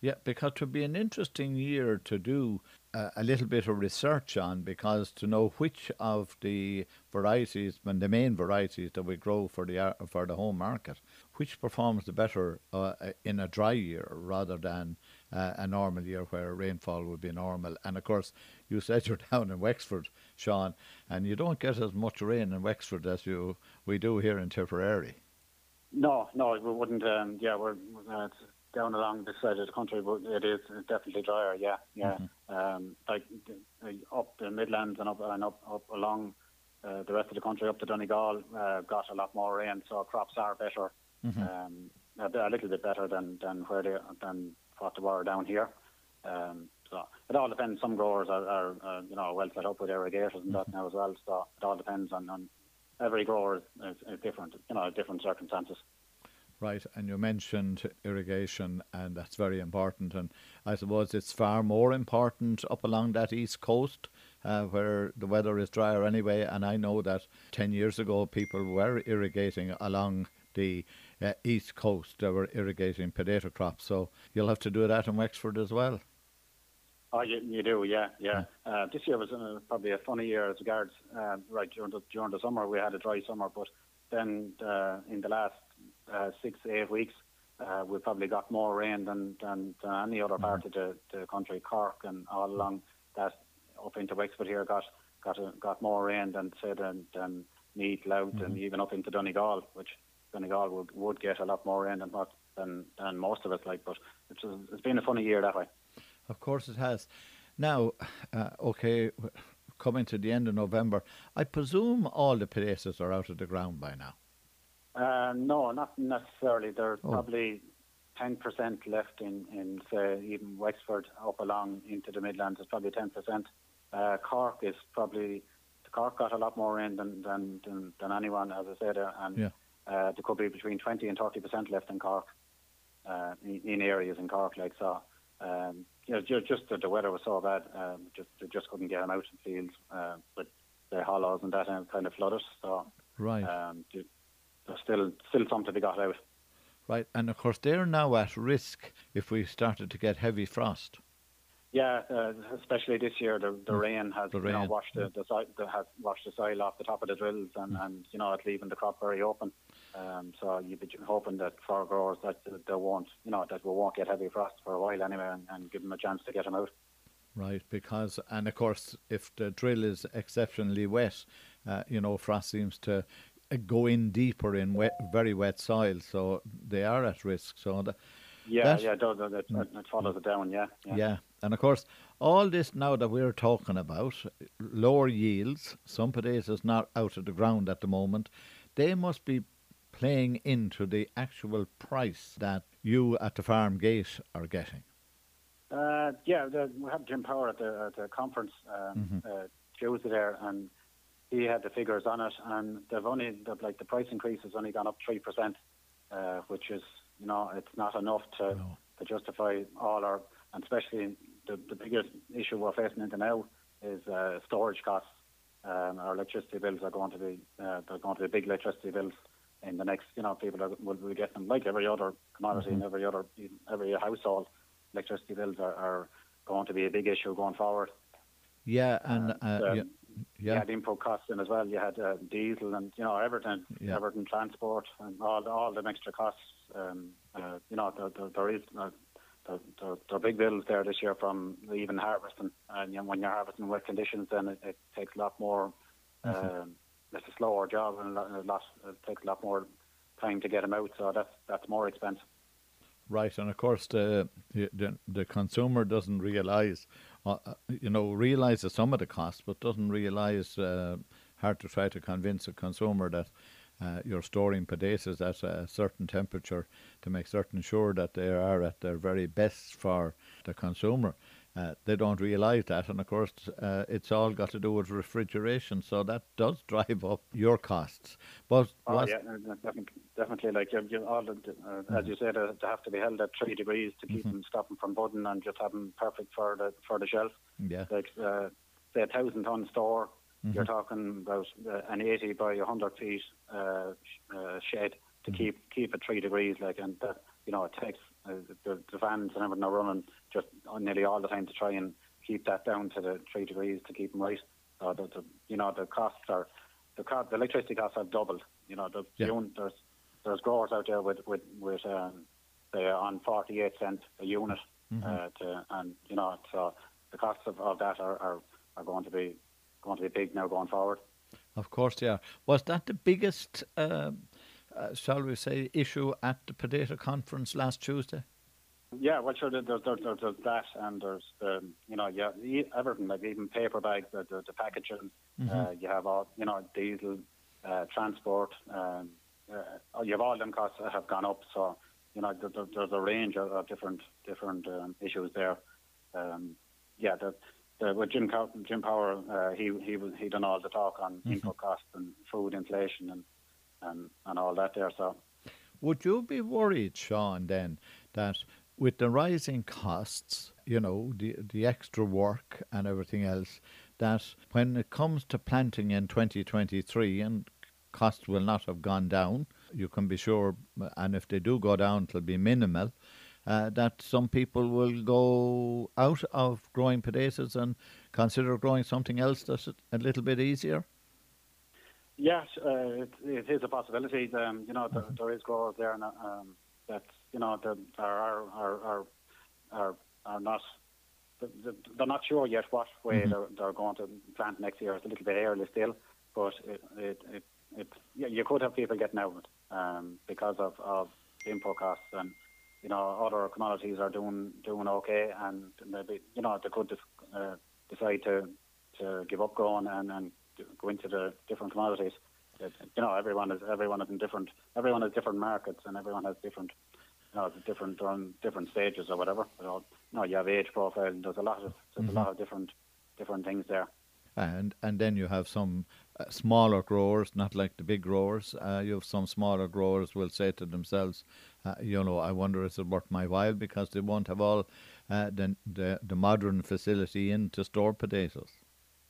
[0.00, 2.60] Yeah, because it would be an interesting year to do
[2.94, 8.00] uh, a little bit of research on because to know which of the varieties, and
[8.00, 11.00] the main varieties that we grow for the for the home market,
[11.34, 12.92] which performs the better uh,
[13.24, 14.96] in a dry year rather than
[15.32, 17.76] uh, a normal year where rainfall would be normal.
[17.84, 18.32] And of course,
[18.68, 20.74] you said you're down in Wexford, Sean,
[21.10, 24.48] and you don't get as much rain in Wexford as you we do here in
[24.48, 25.16] Tipperary.
[25.92, 27.04] No, no, we wouldn't.
[27.04, 28.36] Um, yeah, we're uh, it's
[28.74, 31.54] down along this side of the country, but it is definitely drier.
[31.54, 32.18] Yeah, yeah.
[32.48, 33.22] Um, like
[34.14, 36.34] up the Midlands and up and up up along
[36.82, 39.82] uh, the rest of the country, up to Donegal, uh, got a lot more rain,
[39.88, 40.92] so crops are better.
[41.42, 45.24] Um, a, bit- a little bit better than than where they than what they were
[45.24, 45.68] down here.
[46.24, 47.80] Um, so it all depends.
[47.80, 50.86] Some growers are, are uh, you know well set up with irrigators and that now
[50.86, 51.14] as well.
[51.26, 52.48] So it all depends on, on
[53.00, 54.54] every grower is, is, is different.
[54.68, 55.76] You know, different circumstances.
[56.64, 60.14] Right, and you mentioned irrigation, and that's very important.
[60.14, 60.30] And
[60.64, 64.08] I suppose it's far more important up along that east coast,
[64.46, 66.40] uh, where the weather is drier anyway.
[66.40, 70.86] And I know that ten years ago, people were irrigating along the
[71.20, 72.20] uh, east coast.
[72.20, 73.84] They were irrigating potato crops.
[73.84, 76.00] So you'll have to do that in Wexford as well.
[77.12, 78.44] Oh, you, you do, yeah, yeah.
[78.64, 82.00] Uh, this year was uh, probably a funny year as regards, uh, right, during the,
[82.10, 83.68] during the summer, we had a dry summer, but
[84.10, 85.54] then uh, in the last
[86.12, 87.14] uh, six, eight weeks,
[87.60, 91.26] uh, we probably got more rain than, than, than any other part of the, the
[91.26, 91.60] country.
[91.60, 92.82] Cork and all along
[93.16, 93.32] that
[93.84, 94.84] up into Wexford here got
[95.22, 97.44] got a, got more rain than say than, than
[97.76, 99.88] Meath, Louth, and even up into Donegal, which
[100.32, 103.60] Donegal would, would get a lot more rain than what than, than most of us
[103.64, 103.84] like.
[103.84, 103.96] But
[104.30, 104.40] it's
[104.72, 105.66] it's been a funny year that way.
[106.28, 107.06] Of course, it has.
[107.56, 107.92] Now,
[108.32, 109.12] uh, okay,
[109.78, 111.04] coming to the end of November,
[111.36, 114.14] I presume all the places are out of the ground by now.
[114.94, 116.70] Uh, no, not necessarily.
[116.70, 117.10] There's Oh.
[117.10, 117.60] probably
[118.16, 122.60] 10% left in, in, say, even Wexford up along into the Midlands.
[122.60, 123.46] It's probably 10%.
[123.92, 125.42] Uh, Cork is probably,
[125.90, 129.12] Cork got a lot more in than, than, than, than anyone, as I said, uh,
[129.20, 129.50] and Yeah.
[129.86, 132.26] uh, there could be between 20 and 30% left in Cork,
[133.04, 135.02] uh, in, in areas in Cork, like so.
[135.40, 138.68] Um, you know, just, just that the weather was so bad, um, just they just
[138.70, 140.46] couldn't get them out in fields uh, with
[140.90, 142.42] the hollows and that kind of flooded.
[142.62, 142.86] So
[143.18, 143.42] Right.
[143.44, 143.84] um,
[144.66, 146.16] there's still still some to be got out.
[146.86, 150.98] Right, and of course they're now at risk if we started to get heavy frost.
[151.74, 155.24] Yeah, uh, especially this year, the, the rain has The you know washed the, the,
[155.26, 158.18] soil, the has washed the soil off the top of the drills, and, and you
[158.20, 159.50] know it's leaving the crop very open.
[159.96, 163.72] Um, so you'd be hoping that for growers that they won't, you know, that we
[163.72, 166.32] won't get heavy frost for a while anyway, and, and give them a chance to
[166.32, 166.70] get them out.
[167.34, 171.24] Right, because and of course, if the drill is exceptionally wet,
[171.66, 173.04] uh, you know, frost seems to
[173.58, 177.56] go in deeper in wet, very wet soil, so they are at risk.
[177.58, 177.94] So the,
[178.46, 180.50] yeah, that, yeah, it, does, it, it follows it down.
[180.50, 181.84] Yeah, yeah, yeah, and of course,
[182.18, 184.14] all this now that we're talking about
[184.60, 188.28] lower yields, some potatoes not out of the ground at the moment,
[188.74, 189.42] they must be
[189.92, 194.82] playing into the actual price that you at the farm gate are getting.
[195.70, 199.18] Uh, yeah, the, we had Jim Power at the, at the conference um, mm-hmm.
[199.26, 199.46] uh,
[199.78, 200.68] Tuesday there, and
[201.34, 204.52] he had the figures on it, and they've only the, like the price increase has
[204.56, 205.56] only gone up three percent,
[206.10, 206.82] uh, which is
[207.20, 208.78] you know it's not enough to no.
[208.98, 210.20] to justify all our,
[210.52, 211.16] and especially
[211.46, 213.44] the the biggest issue we're facing into now
[213.82, 215.08] is uh, storage costs.
[215.64, 218.90] Um, our electricity bills are going to be uh, they're going to be big electricity
[218.90, 219.12] bills
[219.66, 220.06] in the next.
[220.16, 222.80] You know, people are, will be getting like every other commodity mm-hmm.
[222.80, 223.24] in every other
[223.72, 224.46] every household
[224.92, 226.08] electricity bills are, are
[226.46, 227.90] going to be a big issue going forward.
[228.64, 229.82] Yeah, and uh, uh, yeah,
[230.44, 230.52] yeah.
[230.52, 231.66] You had input costs in as well.
[231.66, 233.96] You had uh, diesel and you know everything, yeah.
[233.96, 236.40] everything transport and all all the extra costs.
[236.74, 238.90] Um, uh, you know there, there, there is uh,
[239.46, 242.50] there, there, there, are big bills there this year from even harvesting.
[242.68, 245.72] And you know, when you're harvesting wet conditions, then it, it takes a lot more.
[246.24, 246.46] Mm-hmm.
[246.46, 246.72] Um,
[247.12, 248.62] it's a slower job and a lot, a lot.
[248.86, 249.66] It takes a lot more
[250.20, 250.90] time to get them out.
[250.98, 252.24] So that's that's more expensive.
[253.08, 256.86] Right, and of course the the, the consumer doesn't realise,
[257.26, 260.58] uh, uh, you know, realises some of the costs, but doesn't realise.
[260.58, 260.96] Uh,
[261.36, 263.28] hard to try to convince a consumer that
[263.80, 266.66] uh, you're storing potatoes at a certain temperature
[267.02, 271.14] to make certain sure that they are at their very best for the consumer.
[271.56, 273.30] Uh, they don't realise that, and of course,
[273.62, 278.16] uh, it's all got to do with refrigeration, so that does drive up your costs.
[278.48, 279.18] But oh, yeah,
[279.62, 279.84] definitely,
[280.16, 280.50] definitely.
[280.50, 281.96] Like you, you all, uh, mm-hmm.
[281.96, 284.32] as you said, uh, they have to be held at three degrees to keep mm-hmm.
[284.32, 287.30] them stopping from budding and just have them perfect for the for the shelf.
[287.60, 288.48] Yeah, like uh,
[288.92, 290.08] say a thousand ton store,
[290.44, 290.56] mm-hmm.
[290.56, 295.34] you're talking about uh, an eighty by hundred feet shed to mm-hmm.
[295.36, 298.32] keep keep at three degrees, like and that you know, it takes uh,
[298.64, 300.46] the, the fans and everything are running just
[300.80, 301.92] nearly all the time to try and
[302.26, 304.38] keep that down to the three degrees to keep them right.
[304.80, 306.48] So the, the you know the costs are
[306.96, 308.42] the cost, the electricity costs have doubled.
[308.68, 309.26] You know, the, yeah.
[309.26, 309.72] the there's
[310.24, 312.24] there's growers out there with with with um,
[312.72, 314.58] they are on 48 cents a unit,
[314.92, 315.04] mm-hmm.
[315.04, 316.74] uh, to, and you know so
[317.12, 318.40] the costs of, of that are, are
[318.76, 319.36] are going to be
[319.80, 320.98] going to be big now going forward.
[321.56, 322.18] Of course, yeah.
[322.46, 324.10] Was that the biggest uh,
[324.76, 328.22] uh, shall we say, issue at the potato conference last Tuesday?
[329.00, 329.50] Yeah, well, sure.
[329.50, 332.30] There's, there's, there's, there's that, and there's the, you know, yeah,
[332.76, 335.10] everything like even paper bags, the, the, the packaging.
[335.40, 335.50] Mm-hmm.
[335.50, 337.18] Uh, you have all, you know, diesel,
[337.64, 338.50] uh, transport.
[338.72, 339.10] Um,
[339.52, 341.40] uh, you have all them costs that have gone up.
[341.54, 341.76] So,
[342.14, 345.56] you know, there, there's a range of, of different different um, issues there.
[346.14, 346.50] Um,
[346.98, 347.34] yeah, the,
[347.80, 348.30] the, with Jim
[348.66, 351.32] Jim Power, uh, he he he done all the talk on mm-hmm.
[351.32, 353.24] input costs and food inflation and
[353.82, 354.90] and, and all that there.
[354.96, 355.16] So,
[355.80, 357.78] would you be worried, Sean, then
[358.14, 358.36] that
[358.76, 363.60] with the rising costs, you know, the the extra work and everything else,
[363.98, 367.48] that when it comes to planting in 2023, and
[367.92, 370.56] costs will not have gone down, you can be sure,
[370.96, 372.92] and if they do go down, it'll be minimal.
[373.46, 377.76] Uh, that some people will go out of growing potatoes and
[378.10, 380.82] consider growing something else that's a little bit easier?
[382.16, 384.30] Yes, uh, it, it is a possibility.
[384.32, 385.14] Um, you know, there, mm-hmm.
[385.18, 386.54] there is growers there um,
[386.88, 389.06] that you know that are are are
[389.72, 389.94] are,
[390.26, 390.60] are not
[391.40, 393.30] they're not sure yet what way mm-hmm.
[393.30, 394.94] they're, they're going to plant next year.
[394.94, 395.96] It's a little bit early still,
[396.34, 397.42] but it it, it,
[397.76, 401.08] it yeah, you could have people getting out um, because of, of
[401.46, 402.30] input costs and
[402.82, 406.96] you know other commodities are doing doing okay and maybe you know they could
[407.34, 407.56] uh,
[407.90, 408.48] decide to
[408.98, 410.30] to give up growing and and
[410.80, 412.12] go into the different commodities.
[412.60, 416.24] It, you know, everyone is everyone is in different everyone has different markets and everyone
[416.24, 416.70] has different
[417.34, 419.46] you know different on different stages or whatever.
[419.60, 421.06] You know, you, know, you have age profile.
[421.06, 422.16] And there's a lot of there's mm-hmm.
[422.16, 422.70] a lot of different
[423.18, 423.88] different things there.
[424.36, 425.84] And and then you have some
[426.18, 428.54] uh, smaller growers, not like the big growers.
[428.60, 431.24] Uh, you have some smaller growers will say to themselves,
[431.64, 434.66] uh, you know, I wonder is it worth my while because they won't have all
[435.10, 438.50] uh, the, the the modern facility in to store potatoes.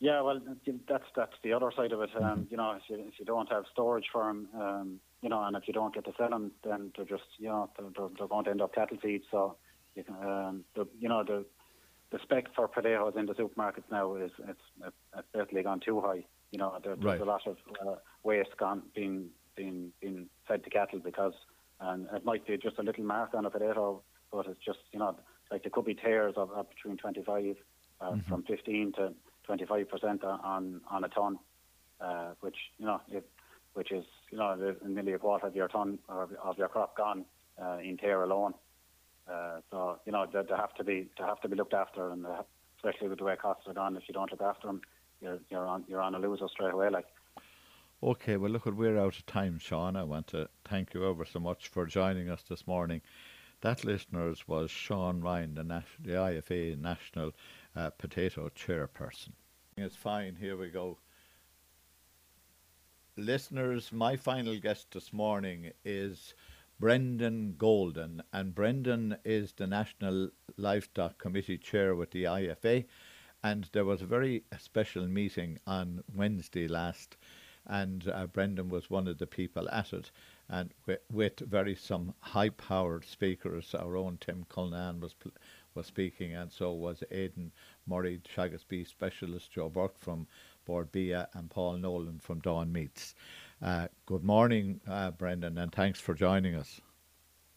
[0.04, 0.38] Yeah, well,
[0.86, 2.10] that's that's the other side of it.
[2.14, 2.42] Um, mm-hmm.
[2.50, 5.56] You know, if you, if you don't have storage for them, um, you know, and
[5.56, 8.44] if you don't get to sell them, then they're just, you know, they're, they're going
[8.44, 9.22] to end up cattle feed.
[9.30, 9.56] So,
[9.94, 11.46] you, can, um, the, you know, the
[12.12, 16.26] the spec for potatoes in the supermarkets now is it's, it's basically gone too high.
[16.50, 17.20] You know, there, there's right.
[17.22, 21.32] a lot of uh, waste gone being being being fed to cattle because
[21.80, 24.98] and it might be just a little mark on a potato, but it's just you
[24.98, 25.16] know
[25.50, 27.56] like there could be tears of, of between 25
[28.02, 28.20] uh, mm-hmm.
[28.28, 29.14] from 15 to
[29.46, 31.38] 25 percent on on a ton,
[32.00, 33.28] uh, which you know it,
[33.74, 37.24] which is you know nearly a quarter of your ton of, of your crop gone
[37.62, 38.54] uh, in tear alone.
[39.30, 42.10] Uh, so you know they, they, have to be they have to be looked after,
[42.10, 42.44] and have,
[42.76, 44.80] especially with the way costs are gone, if you don't look after them,
[45.20, 46.90] you're you're on you're on a loser straight away.
[46.90, 47.06] Like.
[48.02, 49.96] Okay, well, look, we're out of time, Sean.
[49.96, 53.00] I want to thank you ever so much for joining us this morning.
[53.62, 57.32] That, listeners, was Sean Ryan, the, Nas- the IFA National
[57.76, 59.32] uh, Potato Chairperson.
[59.76, 60.98] It's fine, here we go.
[63.16, 66.34] Listeners, my final guest this morning is
[66.80, 72.84] Brendan Golding, and Brendan is the National Livestock Committee Chair with the IFA.
[73.42, 77.16] And there was a very special meeting on Wednesday last
[77.66, 80.10] and uh, Brendan was one of the people at it,
[80.48, 83.74] and with, with very some high-powered speakers.
[83.74, 85.14] Our own Tim Cullinan was
[85.74, 87.52] was speaking, and so was Aidan
[87.86, 90.26] Murray, Teagasc Beef Specialist, Joe Burke from
[90.64, 93.14] Bord Bia, and Paul Nolan from Dawn Meats.
[93.60, 96.80] Uh, good morning, uh, Brendan, and thanks for joining us.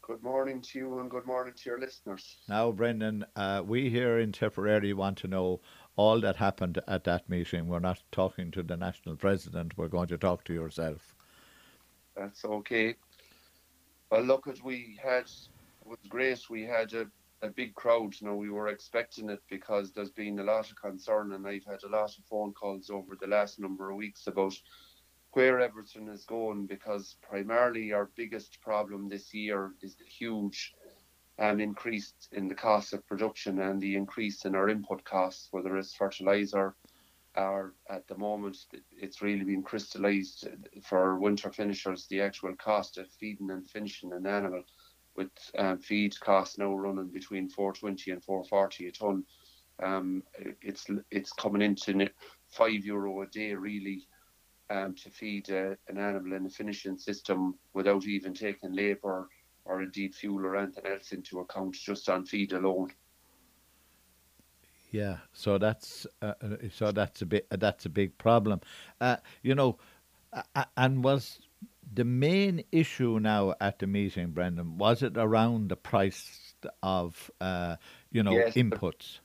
[0.01, 2.37] Good morning to you and good morning to your listeners.
[2.47, 5.59] Now, Brendan, uh, we here in Tipperary want to know
[5.97, 7.67] all that happened at that meeting.
[7.67, 11.13] We're not talking to the national president, we're going to talk to yourself.
[12.15, 12.95] That's okay.
[14.09, 16.49] Well, look, as we had, it was great.
[16.49, 17.07] We had a,
[17.41, 18.15] a big crowd.
[18.19, 21.65] You know, we were expecting it because there's been a lot of concern, and I've
[21.65, 24.53] had a lot of phone calls over the last number of weeks about
[25.31, 30.73] where everything is going because primarily our biggest problem this year is the huge
[31.37, 35.77] um, increase in the cost of production and the increase in our input costs, whether
[35.77, 36.75] it's fertilizer
[37.35, 38.57] or at the moment
[38.97, 40.47] it's really been crystallized
[40.83, 44.63] for winter finishers the actual cost of feeding and finishing an animal
[45.17, 49.23] with um, feed costs now running between 420 and 440 a ton.
[49.83, 50.23] Um,
[50.61, 52.09] it's it's coming into
[52.49, 54.07] five euro a day really
[54.69, 59.27] um, to feed uh, an animal in a finishing system without even taking labour
[59.65, 62.91] or indeed fuel or anything else into account, just on feed alone.
[64.91, 68.61] Yeah, so that's uh, uh so that's a bit uh, that's a big problem.
[69.01, 69.77] Uh, you know,
[70.77, 71.39] and was
[71.93, 74.77] the main issue now at the meeting, Brendan?
[74.77, 77.77] Was it around the price of uh,
[78.11, 79.19] you know yes, inputs?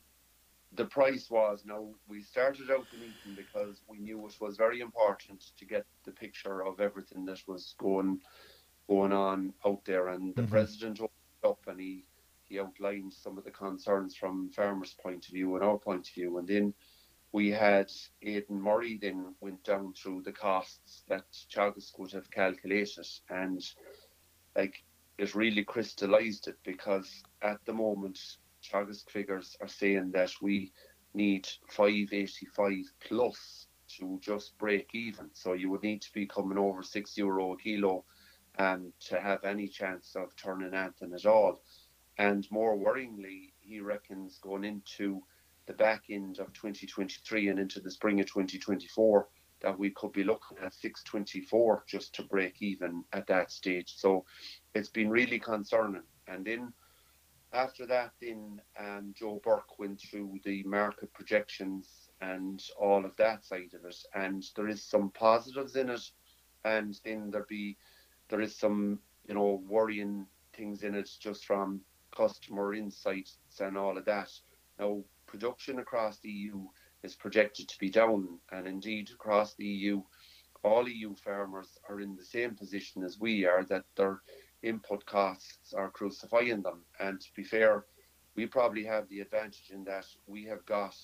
[0.75, 4.81] the price was now we started out the meeting because we knew it was very
[4.81, 8.21] important to get the picture of everything that was going
[8.89, 10.51] going on out there and the mm-hmm.
[10.51, 11.11] president opened
[11.45, 12.05] up and he
[12.45, 16.15] he outlined some of the concerns from farmers point of view and our point of
[16.15, 16.73] view and then
[17.33, 17.91] we had
[18.23, 23.63] Aidan Murray then went down through the costs that Teagasc could have calculated and
[24.55, 24.85] like
[25.19, 28.19] it really crystallized it because at the moment
[28.63, 30.73] Teagasc figures are saying that we
[31.15, 32.73] need 585
[33.07, 33.67] plus
[33.99, 35.31] to just break even.
[35.33, 38.05] So you would need to be coming over six euro a kilo
[38.59, 41.63] um, to have any chance of turning anything at all.
[42.19, 45.23] And more worryingly, he reckons going into
[45.73, 49.29] the back end of 2023 and into the spring of 2024
[49.63, 53.95] that we could be looking at 624 just to break even at that stage.
[53.97, 54.25] So
[54.75, 56.03] it's been really concerning.
[56.27, 56.73] And then
[57.53, 63.45] after that, then um, Joe Burke went through the market projections and all of that
[63.45, 66.03] side of it, and there is some positives in it,
[66.65, 67.77] and then there be
[68.29, 71.81] there is some you know worrying things in it just from
[72.17, 74.31] customer insights and all of that.
[74.79, 76.67] Now, production across the EU
[77.03, 80.03] is projected to be down, and indeed across the EU,
[80.63, 84.21] all EU farmers are in the same position as we are that they're
[84.63, 86.85] input costs are crucifying them.
[87.01, 87.87] And to be fair,
[88.37, 90.95] we probably have the advantage in that we have got,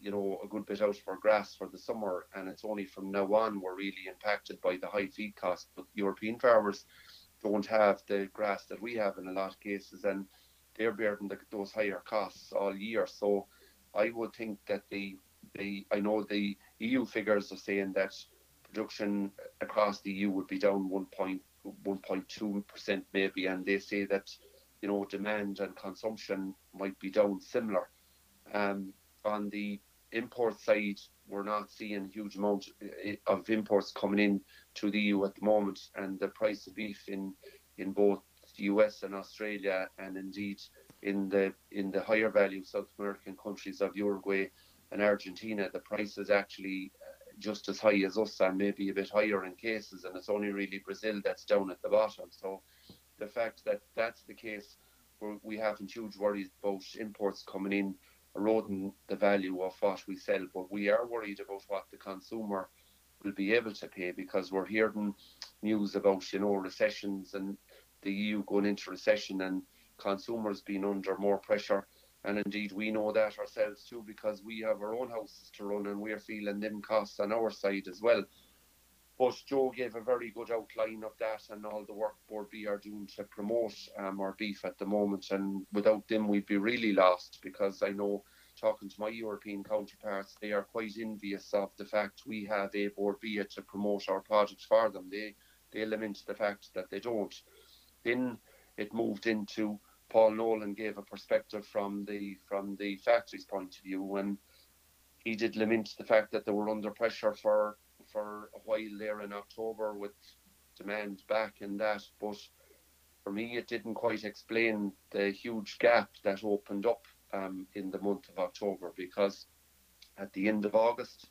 [0.00, 2.86] you know, a good bit out of our grass for the summer, and it's only
[2.86, 5.66] from now on we're really impacted by the high feed cost.
[5.74, 6.84] But European farmers
[7.42, 10.24] don't have the grass that we have in a lot of cases, and
[10.76, 13.06] they're bearing the, those higher costs all year.
[13.06, 13.46] So
[13.94, 15.16] I would think that the
[15.54, 18.14] the I know the EU figures are saying that
[18.64, 21.40] production across the EU would be down 1.1
[21.84, 24.30] 1.2% maybe, and they say that
[24.80, 27.88] you know demand and consumption might be down similar.
[28.52, 28.92] Um,
[29.24, 30.98] on the import side,
[31.28, 32.66] we're not seeing huge amount
[33.04, 34.40] eh, of imports coming in
[34.74, 37.32] to the EU at the moment, and the price of beef in
[37.78, 38.22] in both
[38.56, 40.60] the US and Australia, and indeed
[41.02, 44.48] in the in the higher value South American countries of Uruguay
[44.90, 48.94] and Argentina, the price is actually uh, just as high as us and maybe a
[48.94, 52.26] bit higher in cases, and it's only really Brazil that's down at the bottom.
[52.30, 52.62] So
[53.18, 54.76] the fact that that's the case,
[55.42, 57.94] we haven't huge worries about imports coming in,
[58.36, 62.68] eroding the value of what we sell, but we are worried about what the consumer
[63.24, 65.14] will be able to pay because we're hearing
[65.62, 67.56] news about you know recessions and
[68.02, 69.62] the EU going into recession and
[70.02, 71.86] consumers being under more pressure.
[72.24, 75.86] And indeed, we know that ourselves too because we have our own houses to run
[75.86, 78.24] and we're feeling them costs on our side as well.
[79.18, 82.70] But Joe gave a very good outline of that and all the work Bord Bia
[82.70, 85.30] are doing to promote um, our beef at the moment.
[85.30, 88.24] And without them, we'd be really lost because I know
[88.60, 92.88] talking to my European counterparts, they are quite envious of the fact we have a
[92.88, 95.08] Bord Bia to promote our products for them.
[95.10, 95.34] They
[95.72, 97.34] they lament the fact that they don't.
[98.04, 98.38] Then
[98.76, 99.80] it moved into
[100.12, 104.36] Paul Nolan gave a perspective from the from the factory's point of view when
[105.24, 109.22] he did lament the fact that they were under pressure for for a while there
[109.22, 110.12] in October with
[110.76, 112.36] demand back and that, but
[113.24, 118.00] for me it didn't quite explain the huge gap that opened up um, in the
[118.00, 119.46] month of October because
[120.18, 121.28] at the end of August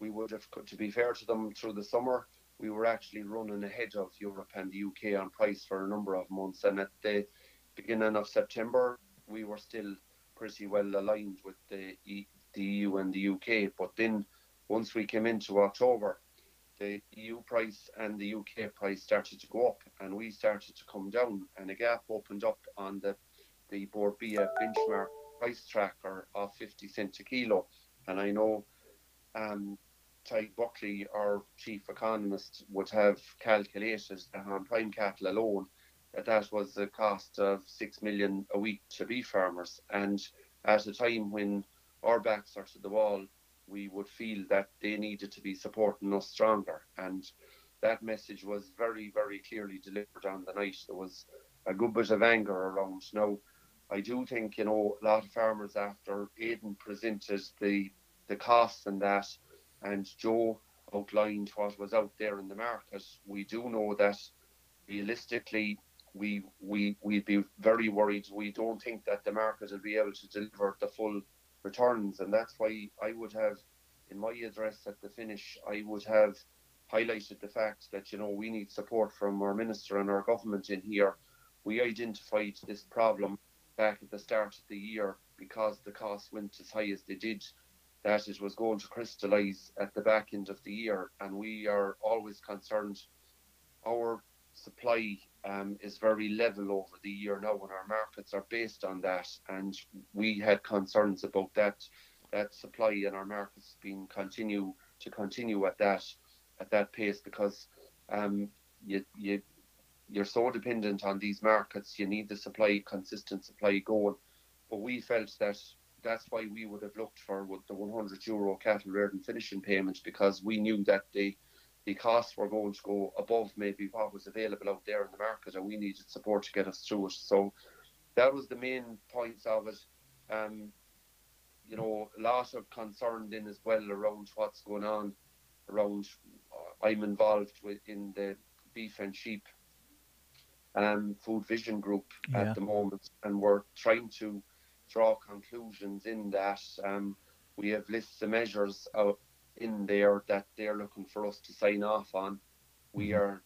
[0.00, 3.64] we would have, to be fair to them, through the summer we were actually running
[3.64, 6.88] ahead of Europe and the UK on price for a number of months, and at
[7.02, 7.26] the
[7.76, 9.94] beginning of September, we were still
[10.34, 13.72] pretty well aligned with the, e, the EU and the UK.
[13.78, 14.24] But then
[14.68, 16.20] once we came into October,
[16.78, 20.84] the EU price and the UK price started to go up and we started to
[20.90, 23.16] come down and a gap opened up on the,
[23.70, 25.06] the Bord Bia benchmark
[25.40, 27.66] price tracker of 50 cents a kilo.
[28.08, 28.64] And I know
[29.34, 29.78] um,
[30.28, 35.66] Tadhg Buckley, our chief economist, would have calculated that on prime cattle alone,
[36.24, 39.80] that was the cost of six million a week to beef farmers.
[39.90, 40.20] And
[40.64, 41.64] at a time when
[42.02, 43.26] our backs are to the wall,
[43.66, 46.82] we would feel that they needed to be supporting us stronger.
[46.96, 47.30] And
[47.82, 50.76] that message was very, very clearly delivered on the night.
[50.86, 51.26] There was
[51.66, 53.02] a good bit of anger around.
[53.12, 53.38] Now,
[53.90, 57.90] I do think, you know, a lot of farmers after Aidan presented the
[58.28, 59.26] the costs and that,
[59.82, 60.60] and Joe
[60.92, 64.18] outlined what was out there in the market, we do know that
[64.88, 65.78] realistically
[66.16, 68.26] we we we'd be very worried.
[68.32, 71.20] We don't think that the market will be able to deliver the full
[71.62, 73.58] returns, and that's why I would have,
[74.10, 76.36] in my address at the finish, I would have
[76.92, 80.70] highlighted the fact that you know we need support from our minister and our government
[80.70, 81.16] in here.
[81.64, 83.38] We identified this problem
[83.76, 87.16] back at the start of the year because the costs went as high as they
[87.16, 87.44] did.
[88.04, 91.66] That it was going to crystallise at the back end of the year, and we
[91.66, 93.02] are always concerned.
[93.84, 94.22] Our
[94.54, 99.00] supply um, is very level over the year now, and our markets are based on
[99.02, 99.28] that.
[99.48, 99.76] And
[100.12, 101.84] we had concerns about that
[102.32, 106.04] that supply in our markets being continue to continue at that
[106.60, 107.68] at that pace because
[108.10, 108.48] um,
[108.84, 109.40] you you
[110.08, 111.98] you're so dependent on these markets.
[111.98, 114.14] You need the supply, consistent supply going.
[114.70, 115.58] But we felt that
[116.02, 120.00] that's why we would have looked for the 100 euro cattle reared and finishing payments
[120.00, 121.36] because we knew that the
[121.86, 125.18] the costs were going to go above maybe what was available out there in the
[125.18, 127.12] market, and we needed support to get us through it.
[127.12, 127.52] So
[128.16, 129.78] that was the main points of it.
[130.28, 130.72] Um,
[131.68, 135.12] you know, a lot of concern then as well around what's going on
[135.70, 136.08] around.
[136.52, 138.36] Uh, I'm involved with in the
[138.74, 139.44] beef and sheep
[140.74, 142.42] um, food vision group yeah.
[142.42, 144.42] at the moment, and we're trying to
[144.90, 146.60] draw conclusions in that.
[146.84, 147.16] Um,
[147.56, 149.18] we have lists of measures out
[149.56, 152.38] in there that they're looking for us to sign off on.
[152.92, 153.22] We mm-hmm.
[153.22, 153.42] are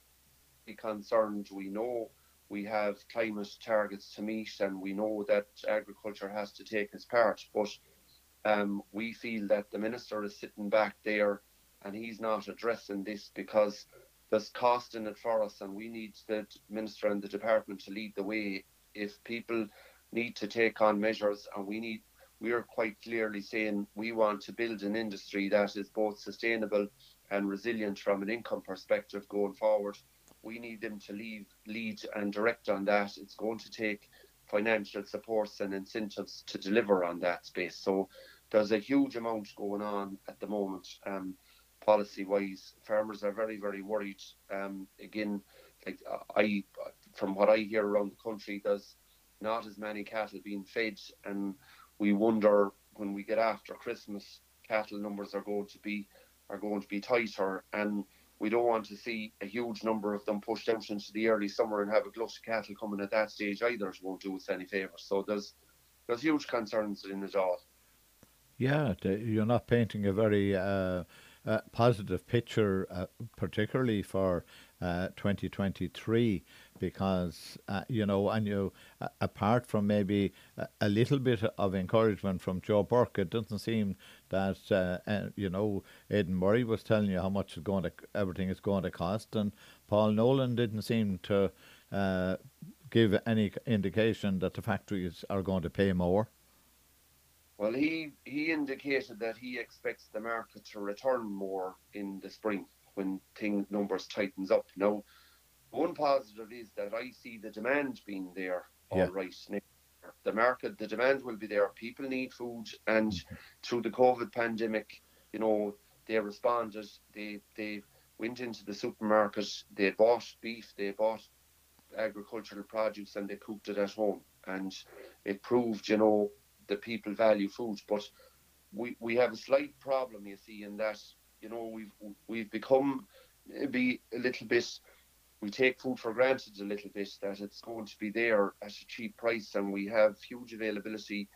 [0.77, 1.49] concerned.
[1.53, 2.11] We know
[2.49, 7.05] we have climate targets to meet, and we know that agriculture has to take its
[7.05, 7.41] part.
[7.55, 7.71] But
[8.45, 11.43] um, we feel that the minister is sitting back there,
[11.83, 13.87] and he's not addressing this because
[14.31, 17.93] there's cost in it for us, and we need the minister and the department to
[17.93, 18.65] lead the way.
[18.95, 19.67] If people
[20.13, 22.03] need to take on measures, and we need
[22.41, 26.89] we are quite clearly saying we want to build an industry that is both sustainable
[27.31, 29.97] and resilient from an income perspective going forward.
[30.43, 33.19] We need them to lead, lead and direct on that.
[33.19, 34.09] It's going to take
[34.47, 37.77] financial supports and incentives to deliver on that space.
[37.77, 38.09] So
[38.51, 41.35] there's a huge amount going on at the moment, um,
[41.85, 42.73] policy wise.
[42.85, 44.21] Farmers are very, very worried.
[44.53, 45.43] Um, again,
[45.87, 46.01] like
[46.37, 46.65] I,
[47.15, 48.97] from what I hear around the country, there's
[49.41, 51.55] not as many cattle being fed and
[52.01, 56.09] we wonder when we get after Christmas, cattle numbers are going to be
[56.49, 58.03] are going to be tighter, and
[58.41, 61.47] we don't want to see a huge number of them pushed out into the early
[61.47, 63.89] summer and have a glut of cattle coming at that stage either.
[63.89, 65.05] It won't do us any favours.
[65.07, 65.55] So there's
[66.09, 67.59] there's huge concerns in it all.
[68.57, 71.05] Yeah, you're not painting a very uh,
[71.47, 74.45] uh, positive picture, uh, particularly for
[74.81, 76.43] uh, 2023,
[76.79, 81.75] because uh, you know, and you uh, apart from maybe a, a, little bit of
[81.75, 83.97] encouragement from Joe Burke, it doesn't seem
[84.31, 88.49] that uh, you know Aidan Murray was telling you how much is going to everything
[88.49, 89.53] is going to cost, and
[89.87, 91.51] Paul Nolan didn't seem to
[92.91, 96.29] give any indication that the factories are going to pay more.
[97.59, 102.65] Well, he he indicated that he expects the market to return more in the spring
[102.95, 104.67] when thing numbers tightens up.
[104.77, 105.05] Now,
[105.71, 109.09] one positive is that I see the demand being there all yeah.
[109.13, 109.35] right.
[110.25, 111.69] The market, the demand will be there.
[111.69, 113.35] People need food, and mm-hmm.
[113.63, 115.75] through the COVID pandemic, you know,
[116.07, 116.87] they responded.
[117.15, 117.83] They they
[118.19, 119.47] went into the supermarket.
[119.75, 120.73] They bought beef.
[120.77, 121.23] They bought
[121.97, 124.21] agricultural produce, and they cooked it at home.
[124.47, 124.75] And
[125.25, 126.31] it proved, you know,
[126.67, 127.79] that people value food.
[127.89, 128.03] But
[128.73, 131.01] we we have a slight problem, you see, in that
[131.41, 131.93] you know we've
[132.29, 133.07] we've become
[133.47, 134.79] maybe a little bit
[135.41, 138.73] we take food for granted a little bit that it's going to be there at
[138.73, 141.29] a cheap price and we have huge availability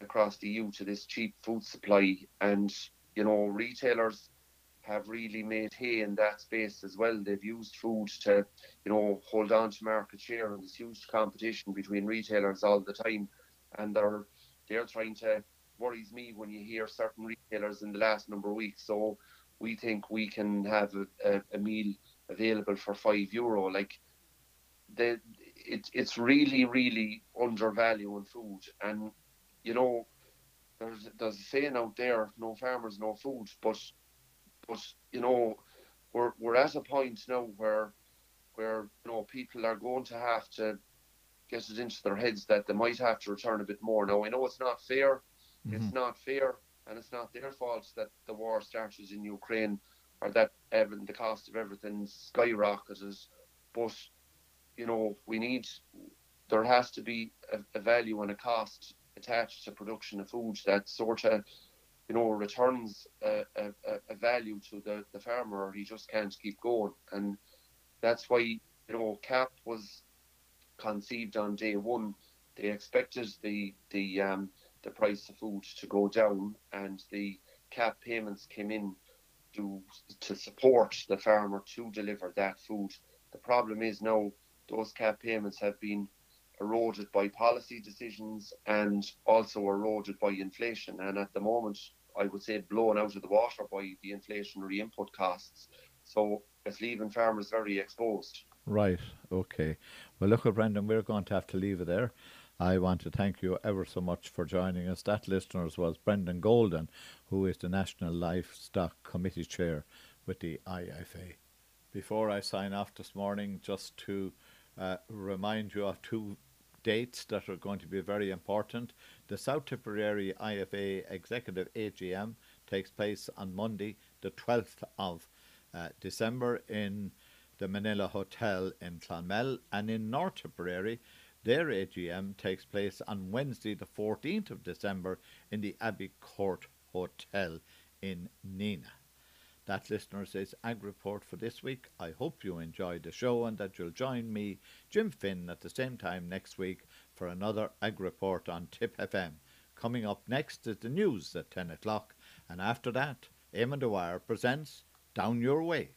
[0.00, 2.18] across the EU to this cheap food supply.
[2.40, 2.72] And
[3.16, 4.30] you know retailers
[4.82, 7.20] have really made hay in that space as well.
[7.22, 8.44] They've used food to
[8.84, 12.92] you know hold on to market share and there's huge competition between retailers all the
[12.92, 13.28] time.
[13.78, 14.26] And they're
[14.68, 15.42] they're trying to
[15.78, 18.86] worries me when you hear certain retailers in the last number of weeks.
[18.86, 19.18] So
[19.62, 21.06] we think we can have a,
[21.36, 21.94] a, a meal
[22.28, 23.68] available for five euro.
[23.68, 23.92] Like
[24.94, 25.20] the
[25.56, 29.12] it, it's really really undervaluing food, and
[29.62, 30.06] you know
[30.78, 33.46] there's there's a saying out there: no farmers, no food.
[33.62, 33.78] But
[34.68, 34.80] but
[35.12, 35.54] you know
[36.12, 37.94] we're we're at a point now where
[38.56, 40.78] where you know people are going to have to
[41.48, 44.06] get it into their heads that they might have to return a bit more.
[44.06, 45.22] Now I know it's not fair
[45.66, 45.76] Mm-hmm.
[45.76, 46.56] It's not fair,
[46.86, 49.78] and it's not their fault that the war started in Ukraine
[50.20, 53.26] or that the cost of everything skyrocketed.
[53.74, 53.96] But
[54.76, 55.66] you know, we need
[56.48, 60.56] there has to be a, a value and a cost attached to production of food
[60.66, 61.42] that sort of
[62.08, 63.70] you know returns a, a,
[64.10, 67.36] a value to the, the farmer or he just can't keep going and
[68.00, 68.60] that's why you
[68.90, 70.02] know CAP was
[70.78, 72.14] conceived on day one
[72.56, 74.50] they expected the the um,
[74.82, 77.38] the price of food to go down, and the
[77.70, 78.94] CAP payments came in
[79.54, 79.82] to
[80.20, 82.90] to support the farmer to deliver that food.
[83.32, 84.32] The problem is now
[84.68, 86.08] those CAP payments have been
[86.60, 90.98] eroded by policy decisions and also eroded by inflation.
[91.00, 91.78] And at the moment,
[92.18, 95.68] I would say blown out of the water by the inflationary input costs.
[96.04, 98.44] So it's leaving farmers very exposed.
[98.66, 99.00] Right.
[99.30, 99.76] Okay.
[100.20, 102.12] Well, look, at Brendan, we're going to have to leave it there.
[102.60, 105.02] I want to thank you ever so much for joining us.
[105.02, 106.88] That, listeners, was Brendan Golding,
[107.26, 109.84] who is the National Livestock Committee Chair
[110.26, 111.34] with the IFA.
[111.92, 114.32] Before I sign off this morning, just to
[114.78, 116.36] uh, remind you of two
[116.82, 118.92] dates that are going to be very important.
[119.28, 122.34] The South Tipperary IFA Executive AGM
[122.66, 125.28] takes place on Monday, the 12th of
[125.74, 127.12] uh, December, in
[127.58, 131.00] the Minella Hotel in Clonmel, and in North Tipperary
[131.44, 135.18] their AGM takes place on Wednesday, the 14th of December,
[135.50, 137.58] in the Abbey Court Hotel
[138.00, 138.86] in Nenagh.
[139.66, 141.88] That, listeners, is Ag Report for this week.
[141.98, 144.58] I hope you enjoyed the show and that you'll join me,
[144.90, 146.82] Jim Finn, at the same time next week
[147.14, 149.34] for another Ag Report on Tipp FM.
[149.76, 152.14] Coming up next is the news at 10 o'clock,
[152.48, 154.84] and after that, Eamon Dwyer presents
[155.14, 155.90] Down Your Way.